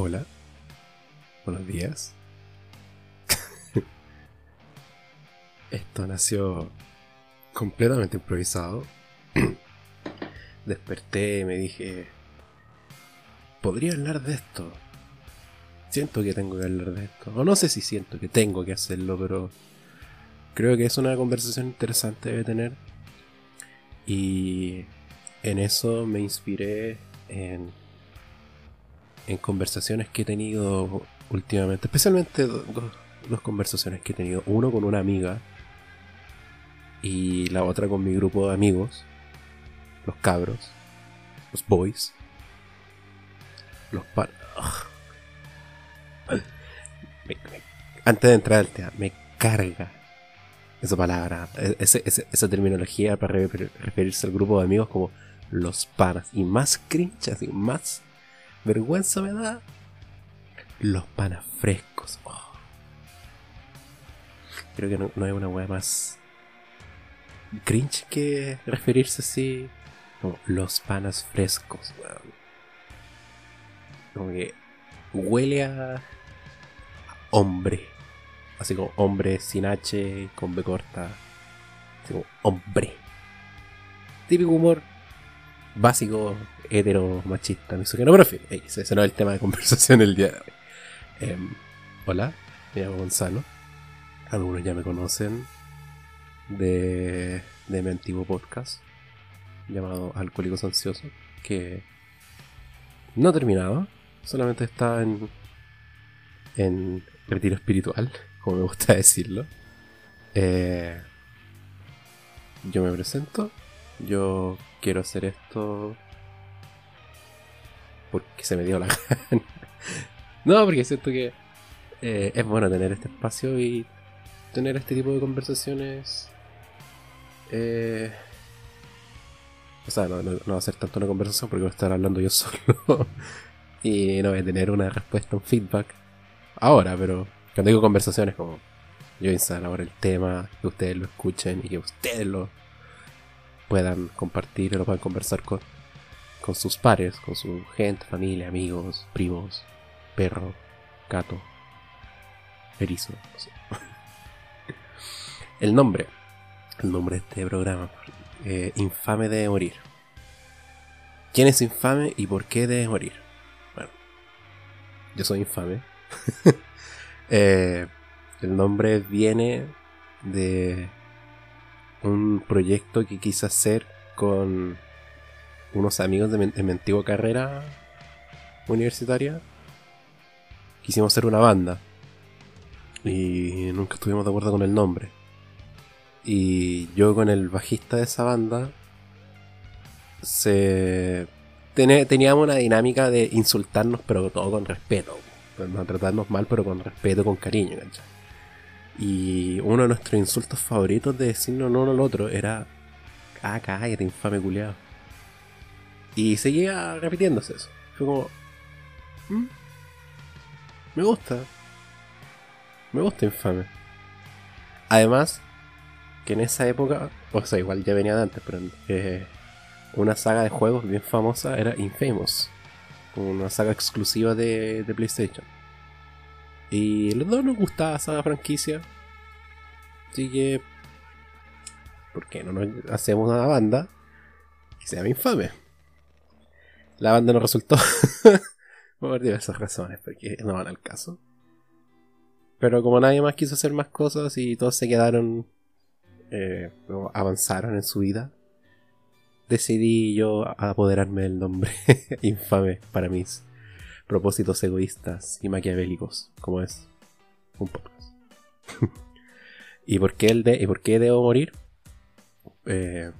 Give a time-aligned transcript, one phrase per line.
[0.00, 0.24] Hola.
[1.44, 2.14] Buenos días.
[5.72, 6.70] Esto nació
[7.52, 8.84] completamente improvisado.
[10.66, 12.06] Desperté y me dije,
[13.60, 14.72] podría hablar de esto.
[15.90, 17.32] Siento que tengo que hablar de esto.
[17.34, 19.50] O no sé si siento que tengo que hacerlo, pero
[20.54, 22.72] creo que es una conversación interesante de tener.
[24.06, 24.84] Y
[25.42, 27.72] en eso me inspiré en,
[29.28, 31.86] en conversaciones que he tenido últimamente.
[31.86, 34.42] Especialmente dos, conversaciones que he tenido.
[34.46, 35.38] Uno con una amiga
[37.02, 39.04] y la otra con mi grupo de amigos,
[40.06, 40.70] los cabros,
[41.52, 42.14] los boys,
[43.92, 44.04] los.
[48.04, 49.92] Antes de entrar al tema, me carga
[50.80, 55.10] esa palabra, e-, esa terminología para referirse al grupo de amigos como
[55.50, 56.28] los panas.
[56.32, 58.02] Y más cringe, así, más
[58.64, 59.60] vergüenza me da
[60.80, 62.18] los panas frescos.
[62.24, 62.52] Oh.
[64.76, 66.18] Creo que no, no hay una weá más
[67.64, 69.68] cringe que referirse así
[70.20, 71.94] como los panas frescos,
[74.14, 74.54] Como que
[75.12, 76.02] huele a
[77.30, 77.86] hombre.
[78.58, 81.08] Así como hombre sin H, con B corta.
[82.04, 82.96] Así como hombre.
[84.28, 84.82] Típico humor
[85.78, 86.36] básico,
[86.70, 88.12] hetero, machista, misógino.
[88.12, 90.52] Pero en fin, ese no es el tema de conversación el día de hoy.
[91.20, 91.50] Em,
[92.06, 92.32] hola,
[92.74, 93.44] me llamo Gonzalo.
[94.30, 95.46] Algunos ya me conocen
[96.48, 98.82] de, de mi antiguo podcast
[99.68, 101.10] llamado Alcohólicos Ansiosos,
[101.42, 101.82] que
[103.14, 103.86] no terminaba,
[104.22, 105.28] solamente está en,
[106.56, 108.10] en retiro espiritual,
[108.40, 109.46] como me gusta decirlo.
[110.34, 111.00] Eh,
[112.64, 113.50] yo me presento,
[114.00, 115.96] yo quiero hacer esto
[118.10, 118.86] porque se me dio la
[119.30, 119.42] gana.
[120.44, 121.32] no, porque siento que
[122.00, 123.86] eh, es bueno tener este espacio y
[124.52, 126.30] tener este tipo de conversaciones
[127.50, 128.12] eh,
[129.86, 132.30] o sea, no, va a ser tanto una conversación porque voy a estar hablando yo
[132.30, 133.06] solo.
[133.82, 135.86] y no voy a tener una respuesta, un feedback
[136.60, 138.58] ahora, pero cuando digo conversaciones como
[139.18, 142.50] yo instalar ahora el tema, que ustedes lo escuchen y que ustedes lo
[143.68, 145.60] puedan compartir lo puedan conversar con,
[146.40, 149.64] con sus pares, con su gente, familia, amigos, primos,
[150.16, 150.54] perro,
[151.08, 151.40] gato,
[152.80, 153.12] erizo.
[155.60, 156.06] el nombre
[156.82, 157.90] el nombre de este programa.
[158.44, 159.74] Eh, infame debe morir.
[161.32, 163.12] ¿Quién es infame y por qué debe morir?
[163.74, 163.90] Bueno,
[165.16, 165.82] yo soy infame.
[167.30, 167.86] Eh,
[168.40, 169.66] el nombre viene
[170.22, 170.88] de
[172.02, 174.76] un proyecto que quise hacer con
[175.74, 177.62] unos amigos de mi, antigua carrera
[178.66, 179.40] universitaria.
[180.82, 181.78] Quisimos hacer una banda
[183.04, 185.10] y nunca estuvimos de acuerdo con el nombre.
[186.24, 188.70] Y yo con el bajista de esa banda
[190.22, 191.26] se
[191.74, 195.16] teníamos una dinámica de insultarnos pero todo con respeto.
[195.58, 197.78] No tratarnos mal pero con respeto, con cariño,
[198.98, 202.66] Y uno de nuestros insultos favoritos de decirnos uno al otro era
[203.42, 204.74] Ah, cállate, infame culiado.
[206.16, 207.68] Y seguía repitiéndose eso.
[207.96, 208.28] Fue como.
[209.28, 209.46] Mm,
[210.96, 211.38] me gusta.
[212.92, 213.66] Me gusta infame.
[214.88, 215.40] Además,
[216.24, 218.58] que en esa época, o sea, igual ya venía de antes, pero
[218.88, 219.26] eh,
[219.94, 222.50] una saga de juegos bien famosa era Infamous,
[223.16, 225.44] una saga exclusiva de, PlayStation.
[226.70, 228.82] Y los dos nos gustaba esa franquicia,
[230.10, 230.60] así que,
[232.12, 233.88] ¿por qué no nos hacemos una banda
[234.80, 235.50] que se llama Infame?
[236.98, 237.76] La banda no resultó
[238.98, 241.18] por diversas razones, porque no van al caso.
[242.58, 245.46] Pero como nadie más quiso hacer más cosas y todos se quedaron
[246.30, 246.70] eh,
[247.14, 248.30] avanzaron en su vida,
[249.48, 251.70] decidí yo apoderarme del nombre
[252.22, 253.42] infame para mis
[254.08, 256.88] propósitos egoístas y maquiavélicos, como es
[257.58, 258.12] un podcast.
[259.86, 261.52] ¿Y por qué, el de, ¿Y por qué debo morir?
[262.66, 263.12] Eh,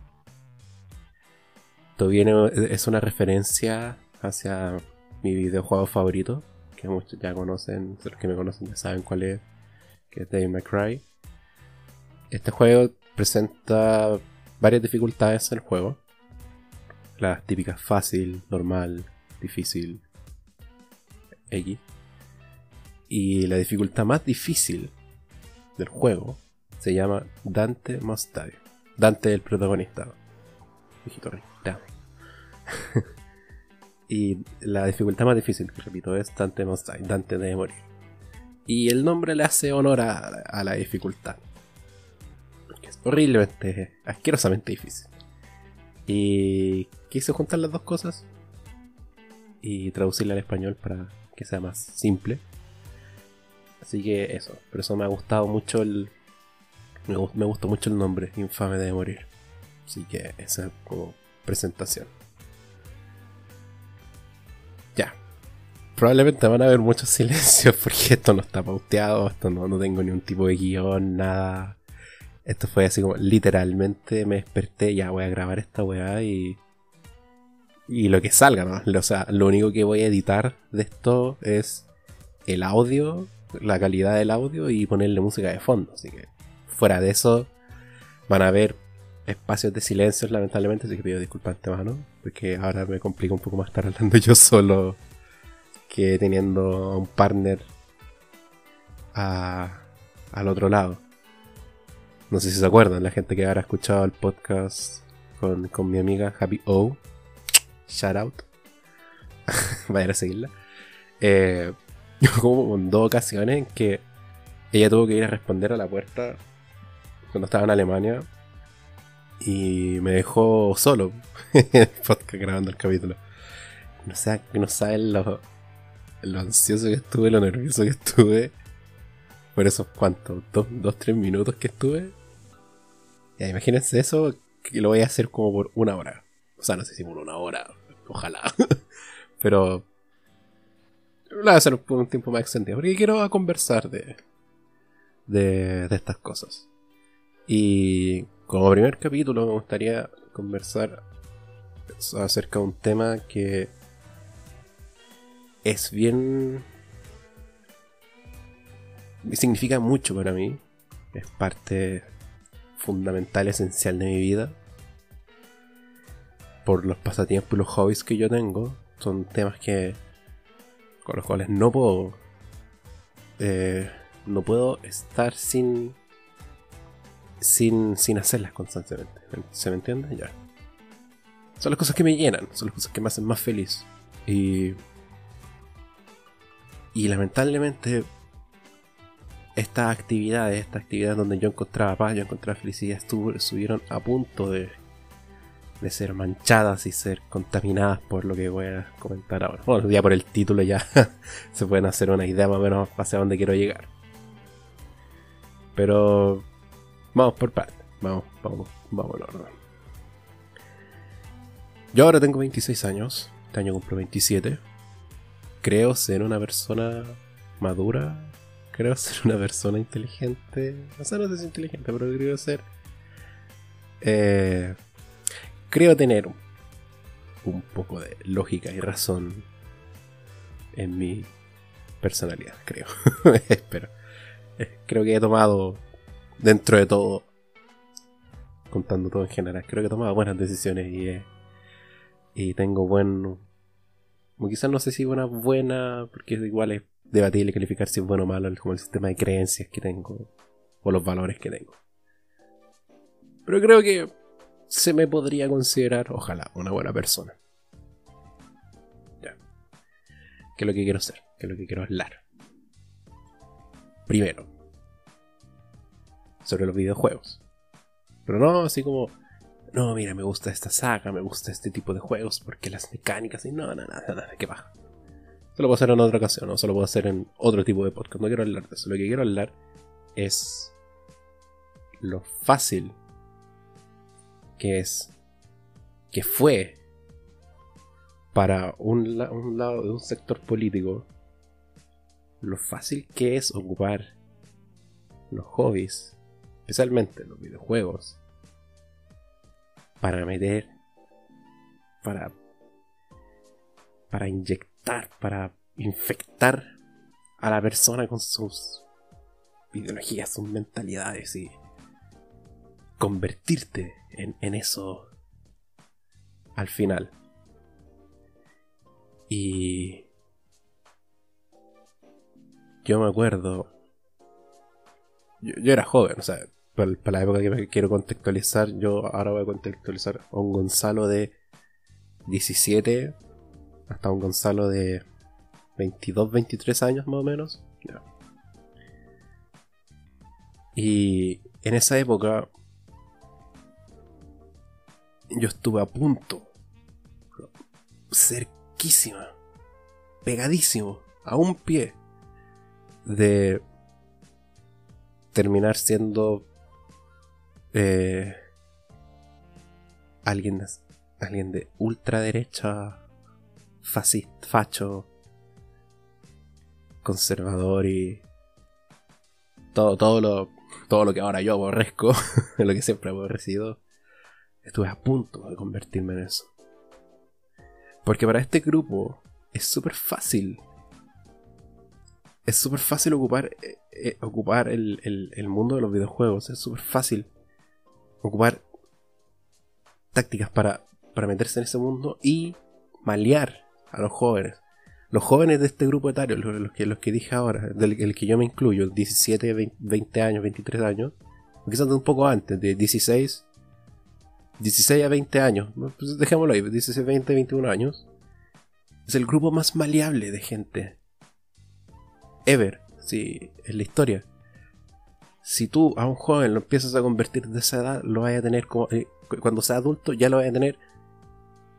[1.91, 2.33] esto viene,
[2.71, 4.77] es una referencia hacia
[5.23, 6.43] mi videojuego favorito,
[6.77, 9.41] que muchos ya conocen, los que me conocen ya saben cuál es,
[10.11, 11.03] que es Devil May.
[12.31, 14.19] Este juego presenta
[14.61, 15.99] varias dificultades en el juego.
[17.19, 19.05] Las típicas fácil, normal,
[19.41, 20.01] difícil,
[21.51, 21.79] X.
[23.09, 24.91] Y la dificultad más difícil
[25.79, 26.39] del juego
[26.79, 28.55] se llama Dante Must Die.
[28.97, 30.13] Dante el protagonista.
[31.07, 31.31] Hijito
[34.09, 37.77] Y la dificultad más difícil, repito, es Dante Must Die, Dante debe morir.
[38.67, 41.37] Y el nombre le hace honor a, a la dificultad.
[42.81, 45.09] Que es horriblemente, asquerosamente difícil.
[46.07, 48.25] Y quise juntar las dos cosas
[49.61, 52.41] y traducirla al español para que sea más simple.
[53.81, 56.11] Así que eso, por eso me ha gustado mucho el.
[57.07, 59.21] Me, me gustó mucho el nombre, Infame de Morir.
[59.87, 61.15] Así que esa es como
[61.45, 62.09] presentación.
[64.97, 65.15] Ya.
[65.95, 70.03] Probablemente van a haber muchos silencios porque esto no está pauteado, esto no, no tengo
[70.03, 71.77] ni un tipo de guion, nada.
[72.45, 76.59] Esto fue así como literalmente me desperté, ya voy a grabar esta weá y.
[77.89, 78.99] Y lo que salga, ¿no?
[78.99, 81.87] O sea, lo único que voy a editar de esto es
[82.47, 83.27] el audio,
[83.61, 85.93] la calidad del audio y ponerle música de fondo.
[85.95, 86.29] Así que
[86.67, 87.47] fuera de eso
[88.29, 88.77] van a haber
[89.27, 93.57] espacios de silencio, lamentablemente, así que pido disculpas mano porque ahora me complica un poco
[93.57, 94.97] más estar hablando yo solo
[95.89, 97.61] que teniendo a un partner
[99.15, 100.99] al otro lado.
[102.31, 105.03] No sé si se acuerdan, la gente que habrá escuchado el podcast
[105.41, 106.97] con, con mi amiga Happy O.
[107.89, 108.35] Shout out.
[109.89, 110.51] Vayan a seguirla.
[111.21, 111.73] Eh,
[112.41, 114.01] como en dos ocasiones en que
[114.73, 116.37] ella tuvo que ir a responder a la puerta
[117.33, 118.23] cuando estaba en Alemania
[119.41, 121.13] y me dejó solo
[122.07, 123.17] podcast grabando el capítulo.
[124.07, 125.41] No, sé, no saben lo,
[126.23, 128.51] lo ansioso que estuve, lo nervioso que estuve
[129.55, 132.11] por esos cuantos, dos, dos tres minutos que estuve.
[133.39, 136.25] Ya, imagínense eso, que lo voy a hacer como por una hora.
[136.59, 137.71] O sea, no sé si por una hora,
[138.09, 138.43] ojalá.
[139.43, 139.85] Pero
[141.31, 144.17] lo voy a hacer un tiempo más extendido, porque quiero conversar de,
[145.27, 146.69] de, de estas cosas.
[147.47, 151.03] Y como primer capítulo me gustaría conversar
[152.17, 153.69] acerca de un tema que
[155.65, 156.65] es bien...
[159.33, 160.59] significa mucho para mí.
[161.15, 162.05] Es parte
[162.77, 164.53] fundamental, esencial de mi vida.
[166.69, 168.77] Por los pasatiempos y los hobbies que yo tengo.
[168.99, 169.95] Son temas que...
[171.03, 172.13] con los cuales no puedo...
[173.39, 173.91] Eh,
[174.27, 175.95] no puedo estar sin
[177.41, 179.19] sin, sin hacerlas constantemente.
[179.51, 180.29] ¿Se me entiende?
[181.59, 183.87] Son las cosas que me llenan, son las cosas que me hacen más feliz.
[184.27, 184.75] Y.
[186.93, 188.05] Y lamentablemente.
[189.57, 194.71] Estas actividades, estas actividades donde yo encontraba paz, yo encontraba felicidad, estuvieron a punto de,
[195.81, 199.63] de ser manchadas y ser contaminadas por lo que voy a comentar ahora.
[199.65, 200.85] Bueno, ya por el título ya
[201.53, 203.87] se pueden hacer una idea más o menos hacia dónde quiero llegar.
[205.75, 206.43] Pero
[207.19, 207.75] Vamos por parte.
[208.01, 209.53] Vamos, vamos, vamos al orden.
[211.93, 213.31] Yo ahora tengo 26 años.
[213.47, 214.57] Este año cumplo 27.
[215.61, 217.03] Creo ser una persona
[217.59, 218.31] madura.
[218.71, 220.77] Creo ser una persona inteligente.
[220.97, 222.61] No sé, no sé si inteligente, pero creo ser.
[224.01, 224.77] Eh,
[225.71, 226.29] creo tener
[227.45, 229.43] un poco de lógica y razón
[230.75, 231.25] en mi
[232.01, 232.87] personalidad, creo.
[233.49, 233.89] Espero.
[234.59, 235.77] Eh, creo que he tomado
[236.39, 237.23] dentro de todo,
[238.71, 241.25] contando todo en general, creo que he tomado buenas decisiones y, eh,
[242.35, 243.39] y tengo buen...
[244.49, 248.27] Quizás no sé si buena buena, porque igual es debatible calificar si es bueno o
[248.27, 250.31] malo, como el sistema de creencias que tengo
[250.83, 251.73] o los valores que tengo.
[253.45, 254.09] Pero creo que
[254.69, 257.35] se me podría considerar, ojalá, una buena persona.
[259.23, 259.37] Ya.
[260.57, 261.23] ¿Qué es lo que quiero hacer?
[261.39, 262.23] ¿Qué es lo que quiero hablar?
[264.07, 264.47] Primero,
[266.45, 267.41] sobre los videojuegos.
[268.25, 269.11] Pero no así como,
[269.73, 273.45] no, mira, me gusta esta saga, me gusta este tipo de juegos porque las mecánicas
[273.45, 274.73] y no, nada, nada, nada, qué baja.
[275.53, 277.91] Eso lo puedo hacer en otra ocasión, o solo puedo hacer en otro tipo de
[277.91, 278.21] podcast.
[278.21, 278.89] No quiero hablar de eso.
[278.89, 279.53] Lo que quiero hablar
[280.15, 280.73] es
[282.01, 282.93] lo fácil
[284.59, 285.11] que es,
[286.11, 286.77] que fue
[288.33, 291.07] para un, un lado de un sector político,
[292.41, 294.15] lo fácil que es ocupar
[295.31, 296.19] los hobbies
[296.69, 298.21] especialmente los videojuegos,
[300.03, 300.69] para meter,
[302.05, 302.31] para,
[304.11, 306.63] para inyectar, para infectar
[307.39, 308.85] a la persona con sus
[309.73, 311.51] ideologías, sus mentalidades y
[312.99, 315.09] convertirte en, en eso
[316.57, 317.11] al final.
[319.29, 320.07] Y
[322.85, 323.71] yo me acuerdo,
[325.43, 326.39] yo, era joven, o sea,
[326.75, 331.33] para, la época que quiero contextualizar, yo ahora voy a contextualizar a un Gonzalo de
[332.29, 333.15] 17
[333.89, 335.03] hasta un Gonzalo de
[335.77, 337.63] 22, 23 años más o menos.
[340.75, 342.49] Y en esa época
[345.31, 346.43] yo estuve a punto,
[348.13, 349.29] cerquísima,
[350.25, 351.95] pegadísimo, a un pie
[353.05, 353.61] de
[355.33, 356.45] terminar siendo
[357.73, 358.35] eh,
[360.25, 360.65] alguien,
[361.21, 362.99] alguien de ultraderecha,
[363.83, 365.07] fascista, facho,
[367.03, 368.21] conservador y
[369.73, 370.49] todo, todo, lo,
[370.89, 372.13] todo lo que ahora yo aborrezco,
[372.59, 373.79] lo que siempre he aborrecido,
[374.69, 376.45] estuve a punto de convertirme en eso.
[378.05, 379.23] Porque para este grupo
[379.53, 380.61] es súper fácil.
[382.47, 386.51] Es súper fácil ocupar, eh, eh, ocupar el, el, mundo de los videojuegos.
[386.51, 387.27] Es súper fácil
[388.23, 388.63] ocupar
[390.13, 390.85] tácticas para,
[391.15, 392.55] para meterse en ese mundo y
[393.05, 394.61] malear a los jóvenes.
[395.11, 398.27] Los jóvenes de este grupo etario, los, que, los que dije ahora, del el que
[398.27, 401.13] yo me incluyo, 17, 20, años, 23 años,
[401.69, 403.48] quizás un poco antes, de 16,
[404.61, 408.07] 16 a 20 años, pues dejémoslo ahí, 16, 20, 21 años,
[409.07, 410.99] es el grupo más maleable de gente
[412.49, 414.25] ever, sí, en la historia.
[415.43, 418.43] Si tú a un joven lo empiezas a convertir de esa edad, lo vas a
[418.43, 418.89] tener como.
[418.91, 419.07] Eh,
[419.41, 420.79] cuando sea adulto, ya lo vas a tener.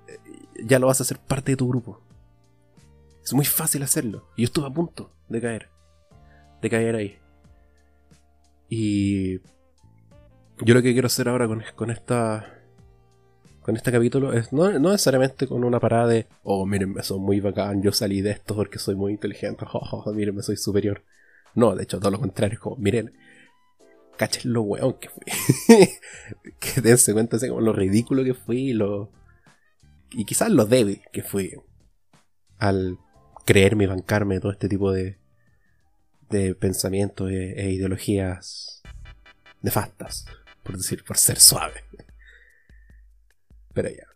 [0.08, 0.18] Eh,
[0.64, 2.02] ya lo vas a hacer parte de tu grupo.
[3.24, 4.28] Es muy fácil hacerlo.
[4.36, 5.70] Y yo estuve a punto de caer.
[6.62, 7.18] De caer ahí.
[8.70, 9.40] Y
[10.62, 12.59] yo lo que quiero hacer ahora con esta.
[13.70, 16.26] Con este capítulo es no, necesariamente con una parada de.
[16.42, 17.84] Oh, me soy muy bacán.
[17.84, 19.64] Yo salí de esto porque soy muy inteligente.
[19.72, 21.04] Oh, oh, me soy superior.
[21.54, 22.56] No, de hecho, todo lo contrario.
[22.56, 23.14] Es como, miren,
[24.18, 25.24] cachen lo weón que fui.
[26.60, 28.74] que dense cuenta de como lo ridículo que fui.
[28.74, 29.12] Lo,
[30.14, 31.54] y quizás lo débil que fui.
[32.58, 32.98] Al
[33.46, 35.20] creerme y bancarme todo este tipo de,
[36.32, 38.82] de pensamientos e, e, ideologías
[39.62, 40.26] nefastas,
[40.64, 41.84] por decir, por ser suave.
[43.74, 44.08] Pero ya.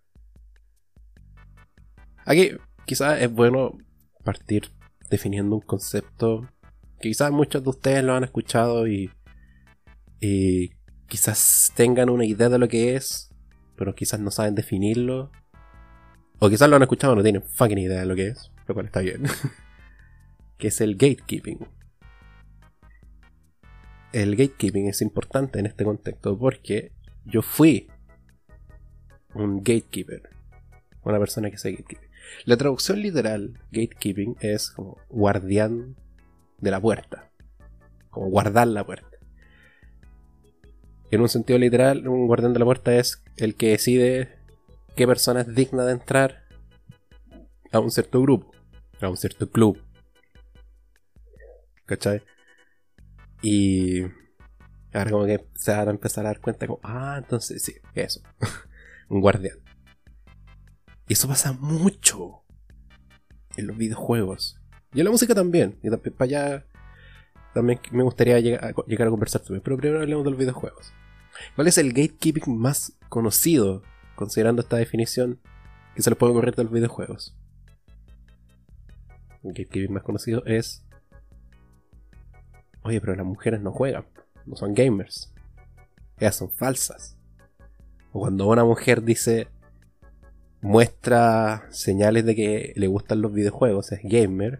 [2.26, 2.52] Aquí
[2.86, 3.78] quizás es bueno
[4.24, 4.72] partir
[5.10, 6.50] definiendo un concepto
[7.00, 9.12] que quizás muchos de ustedes lo han escuchado y,
[10.22, 10.70] y
[11.08, 13.30] quizás tengan una idea de lo que es,
[13.76, 15.32] pero quizás no saben definirlo.
[16.40, 18.74] O quizás lo han escuchado y no tienen fucking idea de lo que es lo
[18.74, 19.24] cual está bien,
[20.58, 21.68] que es el gatekeeping.
[24.12, 26.92] El gatekeeping es importante en este contexto porque
[27.26, 27.88] yo fui
[29.34, 30.30] un gatekeeper,
[31.04, 32.10] una persona que hace gatekeeping.
[32.46, 35.96] La traducción literal, gatekeeping, es como guardián
[36.60, 37.30] de la puerta,
[38.10, 39.18] como guardar la puerta.
[41.12, 44.40] En un sentido literal, un guardián de la puerta es el que decide
[44.96, 46.44] qué persona es digna de entrar
[47.72, 48.54] a un cierto grupo
[49.06, 49.82] a un cierto club.
[51.86, 52.22] ¿Cachai?
[53.42, 54.04] Y
[54.94, 58.22] ahora como que se van a empezar a dar cuenta como, ah, entonces sí, eso.
[59.14, 59.58] un guardián.
[61.08, 62.44] Y eso pasa mucho
[63.58, 64.60] en los videojuegos.
[64.94, 65.80] Y en la música también.
[65.84, 66.66] Y para allá
[67.54, 69.62] también me gustaría llegar a, conversar también.
[69.64, 70.94] Pero primero hablemos de los videojuegos.
[71.56, 73.84] ¿Cuál es el gatekeeping más conocido,
[74.16, 75.40] considerando esta definición,
[75.96, 77.36] que se le puede ocurrir de los videojuegos?
[79.44, 80.86] el gatekeeping más conocido es.
[82.84, 84.06] Oye, pero las mujeres no juegan,
[84.46, 85.34] no son gamers.
[86.18, 87.18] Ellas son falsas.
[88.14, 89.48] O cuando una mujer dice.
[90.62, 94.60] muestra señales de que le gustan los videojuegos, es gamer.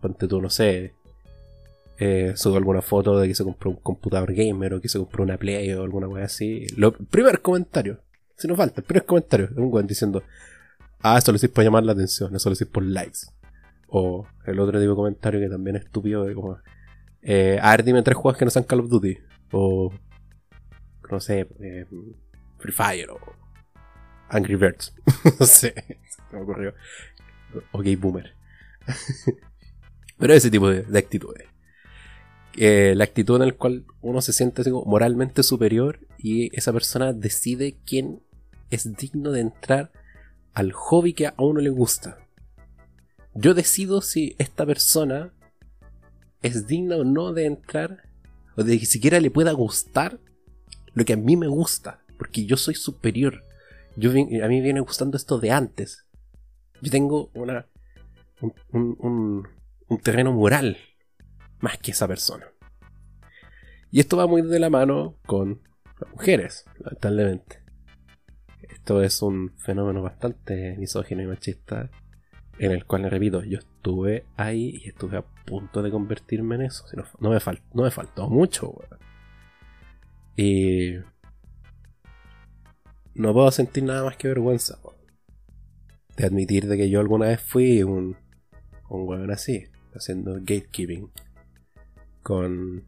[0.00, 0.94] Ponte tú, no sé.
[1.98, 5.24] Eh, sube alguna foto de que se compró un computador gamer o que se compró
[5.24, 6.66] una Play o alguna cosa así.
[6.76, 8.00] Lo, primer comentario,
[8.36, 10.22] si nos falta, el primer comentario es un weón diciendo:
[11.00, 13.20] Ah, eso lo hiciste para llamar la atención, eso lo hiciste por likes.
[13.88, 16.58] O el otro tipo de comentario que también es estúpido de como...
[17.22, 19.18] Eh, a ver, dime tres juegos que no sean Call of Duty.
[19.52, 19.90] O...
[21.10, 21.86] No sé, eh,
[22.58, 23.18] Free Fire o...
[24.28, 24.94] Angry Birds.
[25.40, 25.74] no sé,
[26.08, 26.74] se me ocurrió.
[27.72, 28.34] O Boomer.
[30.18, 31.46] Pero ese tipo de, actitudes.
[32.56, 37.78] Eh, la actitud en la cual uno se siente moralmente superior y esa persona decide
[37.86, 38.20] quién
[38.70, 39.92] es digno de entrar
[40.52, 42.18] al hobby que a uno le gusta
[43.40, 45.32] yo decido si esta persona
[46.42, 48.02] es digna o no de entrar,
[48.56, 50.18] o de que siquiera le pueda gustar
[50.92, 53.44] lo que a mí me gusta, porque yo soy superior.
[53.96, 56.06] Yo, a mí viene gustando esto de antes.
[56.82, 57.66] Yo tengo una,
[58.72, 59.46] un,
[59.88, 60.76] un terreno moral
[61.60, 62.46] más que esa persona.
[63.90, 65.62] Y esto va muy de la mano con
[66.00, 67.62] las mujeres, lamentablemente.
[68.62, 71.90] Esto es un fenómeno bastante misógino y machista
[72.58, 76.84] en el cual, repito, yo estuve ahí y estuve a punto de convertirme en eso.
[77.20, 77.38] no, me,
[77.72, 78.74] no me faltó mucho.
[80.36, 80.96] Y
[83.18, 84.78] no puedo sentir nada más que vergüenza.
[86.16, 88.16] De admitir de que yo alguna vez fui un,
[88.88, 91.10] un weón así, haciendo gatekeeping
[92.22, 92.84] con,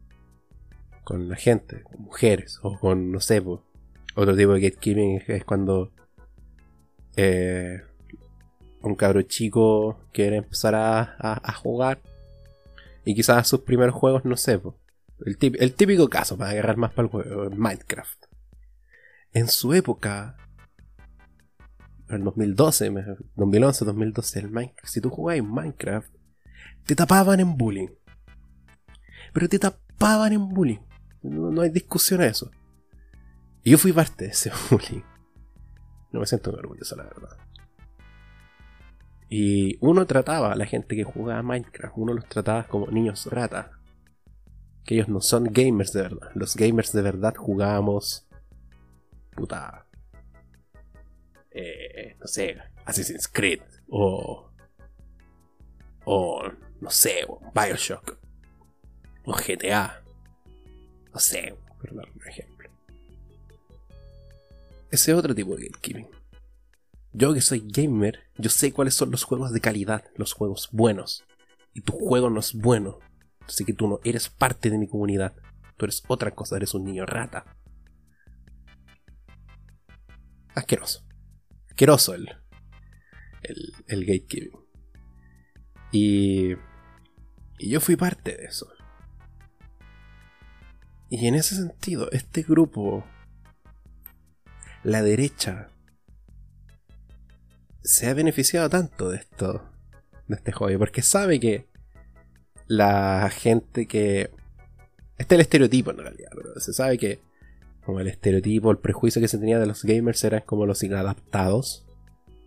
[1.03, 5.91] con la gente, con mujeres, o con, no sé, otro tipo de gatekeeping es cuando
[7.17, 7.81] eh,
[8.81, 11.99] un cabro chico quiere empezar a, jugar
[13.03, 14.61] y quizás sus primeros juegos, no sé,
[15.25, 18.30] el, típico, caso para agarrar más para el juego, Minecraft.
[19.33, 20.35] En su época,
[22.09, 22.91] en 2012,
[23.35, 26.13] 2011, 2012, el Minecraft, si tú jugabas en Minecraft,
[26.85, 27.89] te tapaban en bullying.
[29.33, 30.79] Pero te tapaban en bullying.
[31.21, 32.51] No, no hay discusión a eso.
[33.63, 35.03] Y yo fui parte de ese bullying.
[36.11, 37.37] No me siento orgulloso, la verdad.
[39.29, 43.71] Y uno trataba a la gente que jugaba Minecraft, uno los trataba como niños rata.
[44.83, 46.31] Que ellos no son gamers de verdad.
[46.33, 48.27] Los gamers de verdad jugábamos.
[49.35, 49.85] Puta.
[51.51, 53.61] Eh, no sé, Assassin's Creed.
[53.89, 54.49] O.
[56.05, 56.43] O.
[56.79, 58.17] No sé, Bioshock.
[59.25, 60.01] O GTA.
[61.13, 62.69] No sé, por un ejemplo.
[64.89, 66.07] Ese otro tipo de gatekeeping.
[67.13, 71.23] Yo que soy gamer, yo sé cuáles son los juegos de calidad, los juegos buenos.
[71.73, 72.99] Y tu juego no es bueno.
[73.45, 75.33] Así que tú no eres parte de mi comunidad.
[75.77, 77.45] Tú eres otra cosa, eres un niño rata.
[80.55, 81.05] Asqueroso.
[81.69, 82.29] Asqueroso el,
[83.43, 84.59] el, el gatekeeping.
[85.91, 86.53] Y,
[87.57, 88.67] y yo fui parte de eso.
[91.09, 93.05] Y en ese sentido, este grupo,
[94.83, 95.69] la derecha,
[97.83, 99.69] se ha beneficiado tanto de esto,
[100.27, 101.67] de este hobby, porque sabe que
[102.67, 104.31] la gente que...
[105.17, 107.19] Este es el estereotipo en realidad, pero se sabe que
[107.91, 111.85] como el estereotipo, el prejuicio que se tenía de los gamers eran como los inadaptados,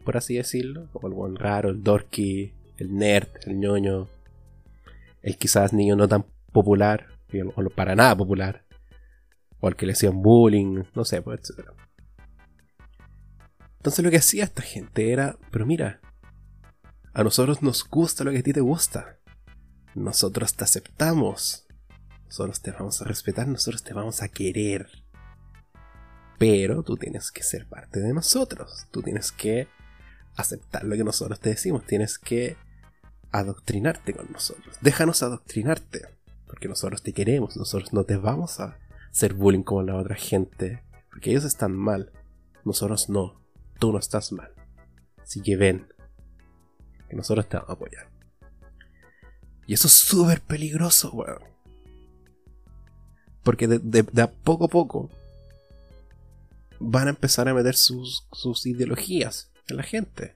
[0.03, 4.09] por así decirlo, como el buen raro, el dorky, el nerd, el ñoño,
[5.21, 7.09] el quizás niño no tan popular,
[7.57, 8.65] o para nada popular,
[9.61, 11.73] o al que le hacían bullying, no sé, pues, etc.
[13.77, 16.01] Entonces lo que hacía esta gente era, pero mira,
[17.13, 19.19] a nosotros nos gusta lo que a ti te gusta.
[19.95, 21.67] Nosotros te aceptamos.
[22.25, 25.04] Nosotros te vamos a respetar, nosotros te vamos a querer.
[26.39, 28.87] Pero tú tienes que ser parte de nosotros.
[28.91, 29.69] Tú tienes que
[30.37, 31.85] aceptar lo que nosotros te decimos.
[31.87, 32.57] Tienes que
[33.31, 34.77] adoctrinarte con nosotros.
[34.81, 36.09] Déjanos adoctrinarte.
[36.47, 37.57] Porque nosotros te queremos.
[37.57, 38.79] Nosotros no te vamos a
[39.11, 40.83] hacer bullying como la otra gente.
[41.11, 42.13] Porque ellos están mal.
[42.65, 43.45] Nosotros no
[43.79, 44.51] tú no estás mal.
[45.23, 45.87] Así que ven,
[47.09, 48.09] que nosotros te vamos a apoyar.
[49.67, 51.43] Y eso es súper peligroso, weón.
[53.43, 55.11] Porque de, a poco a poco
[56.85, 60.35] van a empezar a meter sus, sus ideologías en la gente.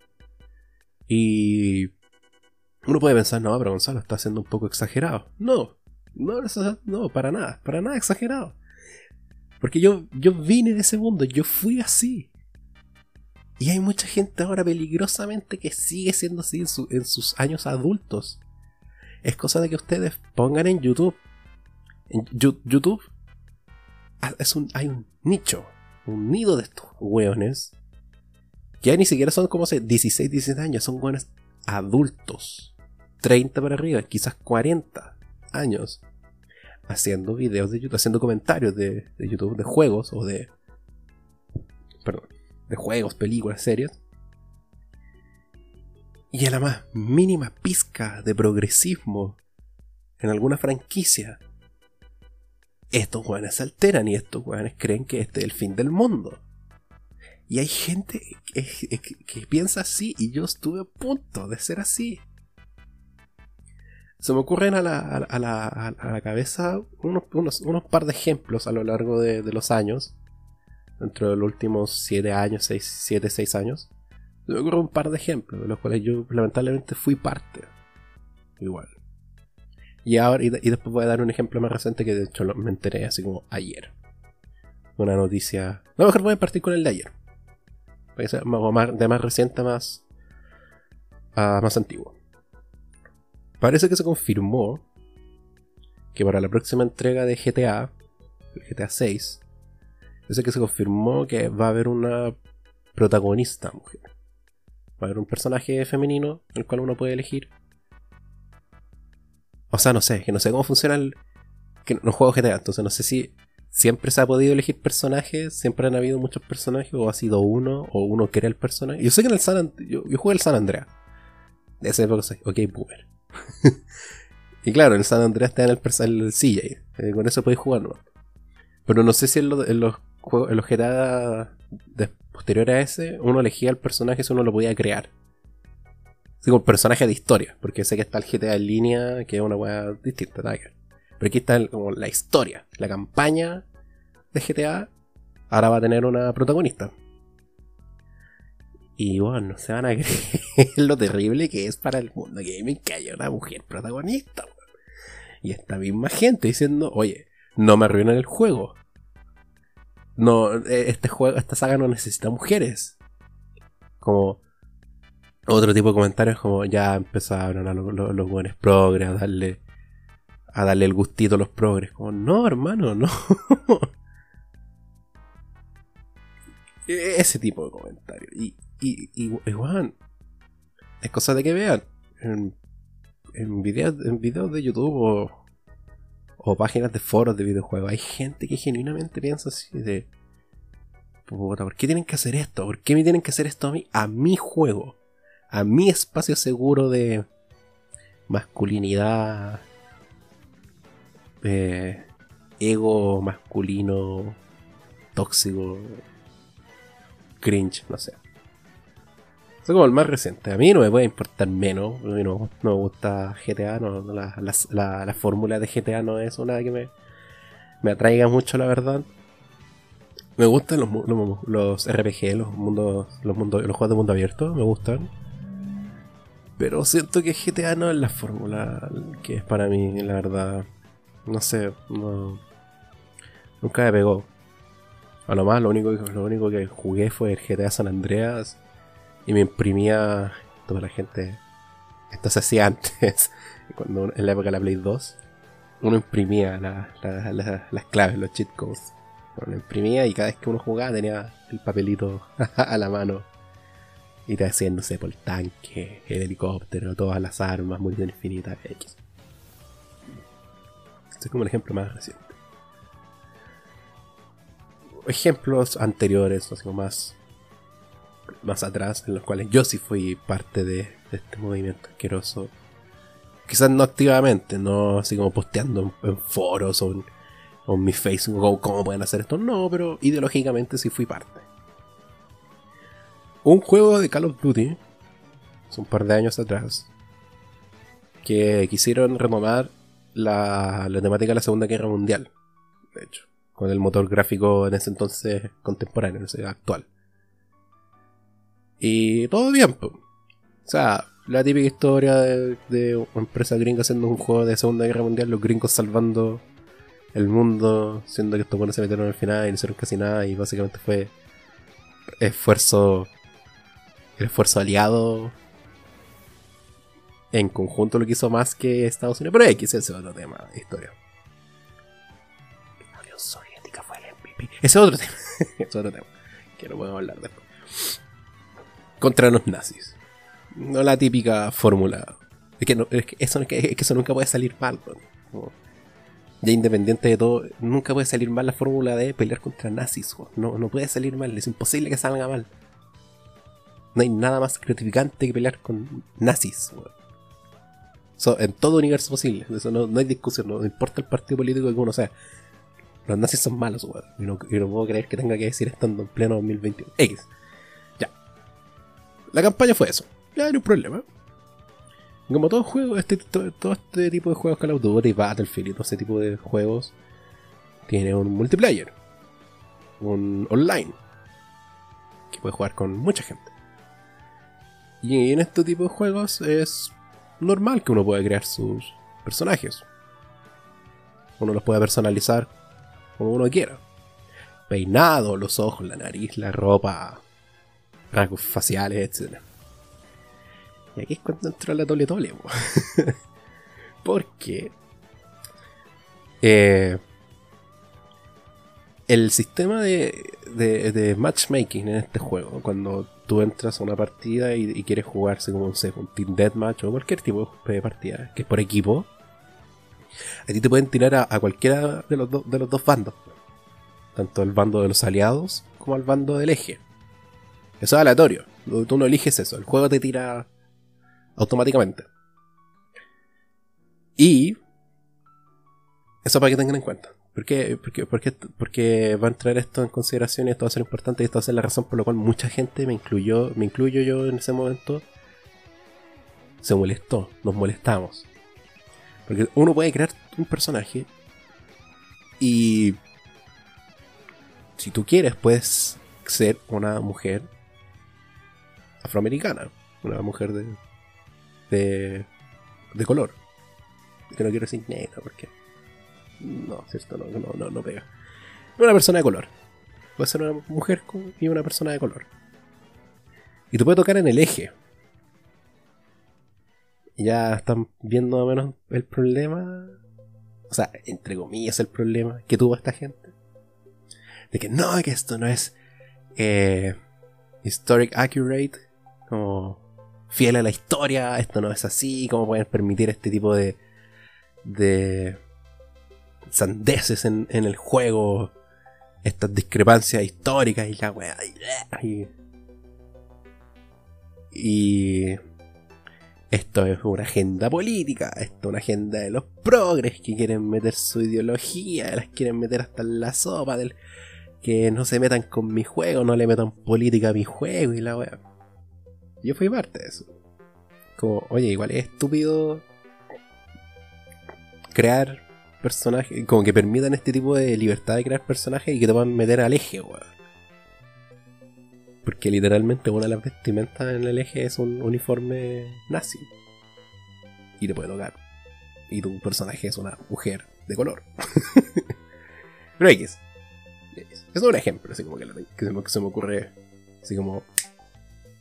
[1.07, 1.87] Y
[2.87, 5.31] uno puede pensar, no, pero Gonzalo está siendo un poco exagerado.
[5.39, 5.77] No,
[6.15, 6.41] no,
[6.85, 8.55] no, para nada, para nada exagerado.
[9.61, 12.31] Porque yo, yo vine de ese mundo, yo fui así.
[13.59, 18.41] Y hay mucha gente ahora peligrosamente que sigue siendo así en, sus años adultos.
[19.23, 21.17] Es cosa de que ustedes pongan en YouTube.
[22.09, 23.03] En YouTube
[24.21, 25.67] ah, es un, hay un nicho,
[26.09, 27.73] un nido de estos hueones.
[28.83, 31.29] Ya ni siquiera son como se 16, 17 años, son hueones
[31.67, 32.75] adultos.
[33.21, 35.17] 30 para arriba, quizás 40
[35.53, 36.01] años.
[36.87, 40.49] Haciendo videos de YouTube, haciendo comentarios de, de YouTube de juegos o de.
[42.05, 43.91] Perdón de juegos, películas, series.
[46.31, 49.37] Y a la más mínima pizca de progresismo
[50.19, 51.39] en alguna franquicia,
[52.91, 56.39] estos weones se alteran y estos weones creen que este es el fin del mundo.
[57.49, 58.21] Y hay gente
[58.53, 62.21] que, piensa así y yo estuve a punto de ser así.
[64.19, 68.67] Se me ocurren a la, a la, a la cabeza unos, unos, par de ejemplos
[68.67, 70.19] a lo largo de los años
[70.99, 73.91] dentro de los últimos 7 años, 7, 6 años.
[74.47, 77.63] Me ocurre un par de ejemplos, de los cuales yo lamentablemente fui parte.
[78.61, 78.89] Igual.
[80.05, 82.71] Y ahora, y, después voy a dar un ejemplo más reciente que de hecho me
[82.71, 83.91] enteré así como ayer.
[84.97, 85.83] Una noticia.
[85.97, 87.13] No, mejor voy a partir con el de ayer.
[88.45, 90.05] más, de más reciente más.
[91.35, 92.15] a más antiguo.
[93.61, 94.81] Parece que se confirmó
[96.15, 97.91] que para la próxima entrega de GTA,
[98.71, 99.41] GTA 6,
[100.29, 102.35] Dice que se confirmó que va a haber una
[102.95, 104.03] protagonista mujer.
[105.03, 107.49] Va a haber un personaje femenino, el cual uno puede elegir.
[109.71, 111.15] O sea, no sé, que no sé cómo funciona el.
[111.85, 113.35] Que no juego GTA, entonces no sé si
[113.71, 117.89] siempre se ha podido elegir personajes, siempre han habido muchos personajes, o ha sido uno,
[117.93, 119.03] o uno crea el personaje.
[119.03, 120.87] Yo sé que en el San yo, yo jugué el San Andreas.
[121.81, 123.07] De esa época soy, ok, boomer.
[124.65, 126.59] y claro, en el San Andreas te dan el, CJ,
[126.99, 127.95] eh, con eso podéis jugar, ¿no?
[128.85, 131.53] Pero no sé si en, los juegos, en los GTA
[131.95, 132.11] de,
[132.73, 135.11] a ese, uno elegía el personaje si uno lo podía crear.
[136.45, 139.57] Digo, personaje de historia, porque sé que está el GTA en línea, que es una
[139.57, 143.65] weá distinta, Pero aquí está como la historia, la campaña
[144.33, 144.89] de GTA.
[145.51, 146.91] Ahora va a tener una protagonista.
[148.97, 152.77] Y bueno, no se van a creer lo terrible que es para el mundo gaming
[152.77, 154.45] que haya una mujer protagonista.
[155.43, 158.75] Y esta misma gente diciendo, oye, no me arruinen el juego.
[160.17, 162.99] No, eh, este juego, esta saga no necesita mujeres.
[164.01, 164.41] Como
[165.49, 169.61] otro tipo de comentarios como ya empezaron a los, los, buenos progres a darle
[170.53, 171.93] a darle el gustito a los progres.
[171.93, 173.09] Como, no, hermano, no.
[176.89, 178.33] E-, ese tipo de comentarios.
[178.35, 179.33] Y, y, y,
[181.01, 181.83] es cosa de que vean
[182.21, 182.55] en,
[183.35, 185.31] en, videos, en videos de YouTube o,
[186.39, 187.91] o páginas de foros de videojuegos.
[187.91, 190.07] Hay gente que genuinamente piensa así de...
[191.27, 192.65] ¿por qué tienen que hacer esto?
[192.65, 193.87] ¿Por qué me tienen que hacer esto a mí?
[193.93, 194.97] A mi juego.
[195.51, 197.25] A mi espacio seguro de
[198.29, 199.61] masculinidad.
[201.43, 202.05] Eh,
[202.61, 204.35] ego masculino.
[205.15, 205.79] Tóxico.
[207.41, 208.13] Cringe, no sé.
[209.63, 210.53] Es como el más reciente.
[210.53, 212.01] A mí no me puede importar menos.
[212.03, 213.79] A mí no, me gusta GTA.
[213.81, 214.35] No, la,
[214.71, 216.89] la, fórmula de GTA no es una que me,
[217.83, 219.03] me atraiga mucho, la verdad.
[220.39, 220.89] Me gustan los,
[221.47, 225.11] los, RPG, los mundos, los mundos, los juegos de mundo abierto, me gustan.
[226.59, 228.91] Pero siento que GTA no es la fórmula
[229.23, 230.65] que es para mí, la verdad.
[231.25, 232.39] No sé, no.
[233.63, 234.25] Nunca me pegó.
[235.27, 238.59] A lo más, lo único, lo único que jugué fue el GTA San Andreas
[239.27, 240.33] y me imprimía
[240.67, 241.39] toda la gente.
[242.11, 243.31] Esto se hacía antes,
[243.75, 245.17] cuando en la época de la Play 2.
[245.81, 248.93] Uno imprimía las claves, los cheat codes
[249.47, 252.21] lo imprimía y cada vez que uno jugaba tenía el papelito
[252.57, 253.23] a la mano.
[254.29, 258.95] Y te por el tanque, el helicóptero, todas las armas, muy infinitas, X.
[261.11, 262.23] Este es como el ejemplo más reciente.
[265.07, 267.17] Ejemplos anteriores, o sea, más,
[268.43, 272.51] más atrás, en los cuales yo sí fui parte de, este movimiento asqueroso.
[273.49, 277.03] Quizás no activamente, no así como posteando en foros o
[277.67, 279.39] en mi Facebook, cómo pueden hacer esto.
[279.39, 281.38] No, pero ideológicamente sí fui parte.
[283.51, 284.77] Un juego de Call of Duty,
[285.71, 286.87] hace un par de años atrás,
[288.23, 289.71] que quisieron retomar
[290.13, 292.31] la, temática de la Segunda Guerra Mundial,
[292.95, 293.23] de hecho,
[293.55, 296.85] con el motor gráfico en ese entonces contemporáneo, en ese actual.
[298.81, 299.93] Y todo bien, o
[300.65, 305.31] sea, la típica historia de, una empresa gringa haciendo un juego de Segunda Guerra Mundial,
[305.31, 306.39] los gringos salvando
[307.15, 310.27] el mundo, siendo que estos buenos se metieron al final y no hicieron casi nada
[310.27, 311.09] y básicamente fue
[312.21, 313.07] esfuerzo,
[314.19, 315.31] el esfuerzo aliado
[317.33, 320.49] en conjunto lo que hizo más que Estados Unidos, pero X, ese es otro tema
[320.53, 320.91] de historia.
[322.93, 324.49] La Soviética fue el MVP.
[324.63, 326.07] Ese es otro tema,
[326.57, 328.01] que no podemos hablar después.
[328.99, 329.97] Contra los nazis.
[330.55, 332.17] No la típica fórmula.
[332.61, 334.79] Es que, no, eso, nunca puede salir mal.
[336.41, 340.17] ya independiente de todo, nunca puede salir mal la fórmula de pelear contra nazis.
[340.37, 342.47] No, no puede salir mal, es imposible que salga mal.
[343.95, 346.73] No hay nada más gratificante que pelear con nazis.
[348.39, 351.93] en todo universo posible, eso no, hay discusión, no, importa el partido político que uno
[351.93, 352.11] sea.
[353.07, 353.87] Los nazis son malos,
[354.19, 356.93] Y no, puedo creer que tenga que decir estando en pleno 2021.
[356.99, 357.27] X.
[357.99, 358.11] Ya.
[359.33, 360.05] La campaña fue eso.
[360.37, 361.03] Ya hay un problema.
[362.29, 365.83] Como todo juego, este, todo, este tipo de juegos Call of Duty, Battlefield y todo
[365.83, 366.93] ese tipo de juegos
[367.87, 368.93] tiene un multiplayer,
[370.01, 370.93] un online,
[372.31, 373.51] que puede jugar con mucha gente.
[375.03, 376.93] Y en este tipo de juegos es
[377.41, 378.93] normal que uno pueda crear sus
[379.25, 379.85] personajes.
[381.39, 382.49] Uno los puede personalizar
[383.17, 383.79] como uno quiera.
[384.69, 387.21] Peinado, los ojos, la nariz, la ropa,
[388.13, 389.39] rasgos faciales, etc.
[390.97, 392.35] Y aquí es cuando entró la tole tole.
[394.03, 394.73] Porque.
[396.43, 396.99] Eh,
[399.09, 404.83] el sistema de, de, matchmaking en este juego, cuando tú entras a una partida y,
[404.83, 405.75] quieres jugarse como un,
[406.15, 409.07] Team Deathmatch o cualquier tipo de partida, que es por equipo,
[410.43, 413.15] a ti te pueden tirar a, cualquiera de los, de los dos bandos.
[414.17, 416.81] Tanto el bando de los aliados como al bando del eje.
[417.81, 418.45] Eso es aleatorio.
[418.89, 419.57] Tú no eliges eso.
[419.57, 420.49] El juego te tira
[421.37, 422.05] automáticamente.
[424.17, 424.57] Y
[426.25, 427.11] eso para que tengan en cuenta.
[427.39, 427.79] ¿Por qué?
[427.81, 431.27] Porque, porque, van a traer esto en consideración y esto va a ser importante y
[431.27, 434.03] esto va a ser la razón por la cual mucha gente me incluyó, me incluyo
[434.03, 435.03] yo en ese momento,
[436.61, 438.27] se molestó, nos molestamos.
[439.29, 441.07] Porque uno puede crear un personaje
[442.41, 442.97] y
[444.77, 445.97] si tú quieres puedes
[446.27, 447.43] ser una mujer
[449.05, 449.71] afroamericana,
[450.03, 450.67] una mujer de,
[451.71, 452.27] de,
[452.95, 453.33] de color.
[454.37, 455.49] Que no quiero decir negra porque
[456.41, 458.05] no, cierto, no, no, no, no pega.
[458.79, 459.49] Una persona de color.
[460.17, 461.03] Puede ser una mujer
[461.41, 462.27] y una persona de color.
[463.71, 464.73] Y te puede tocar en el eje.
[467.17, 469.87] Ya están viendo más menos el problema.
[470.71, 473.33] O sea, entre comillas, el problema que tuvo esta gente.
[474.53, 475.75] De que no, que esto no es
[476.37, 476.95] eh,
[477.65, 478.73] historic accurate,
[479.29, 479.79] como
[480.29, 483.77] fiel a la historia, esto no es así, cómo pueden permitir este tipo de,
[484.65, 485.39] de
[486.51, 488.53] sandeces en, el juego,
[489.25, 491.37] estas discrepancias históricas y la weá.
[494.53, 495.37] Y,
[496.51, 500.95] esto es una agenda política, esto es una agenda de los progres que quieren meter
[500.95, 503.95] su ideología, las quieren meter hasta en la sopa del
[504.63, 508.01] que no se metan con mi juego, no le metan política a mi juego y
[508.01, 508.41] la weá.
[509.43, 510.25] Yo fui parte de eso.
[511.17, 512.81] Como, oye, igual es estúpido
[514.95, 515.48] crear
[515.83, 519.35] personajes, como que permitan este tipo de libertad de crear personajes y que te puedan
[519.35, 520.39] meter al eje, weón.
[522.25, 526.39] Porque literalmente una de las vestimentas en el eje es un uniforme nazi.
[527.81, 528.35] Y te puede tocar.
[529.11, 531.23] Y tu personaje es una mujer de color.
[532.99, 533.39] Pero X.
[534.55, 536.71] Es un ejemplo, así como que, se, me, que se me ocurre
[537.23, 537.63] así como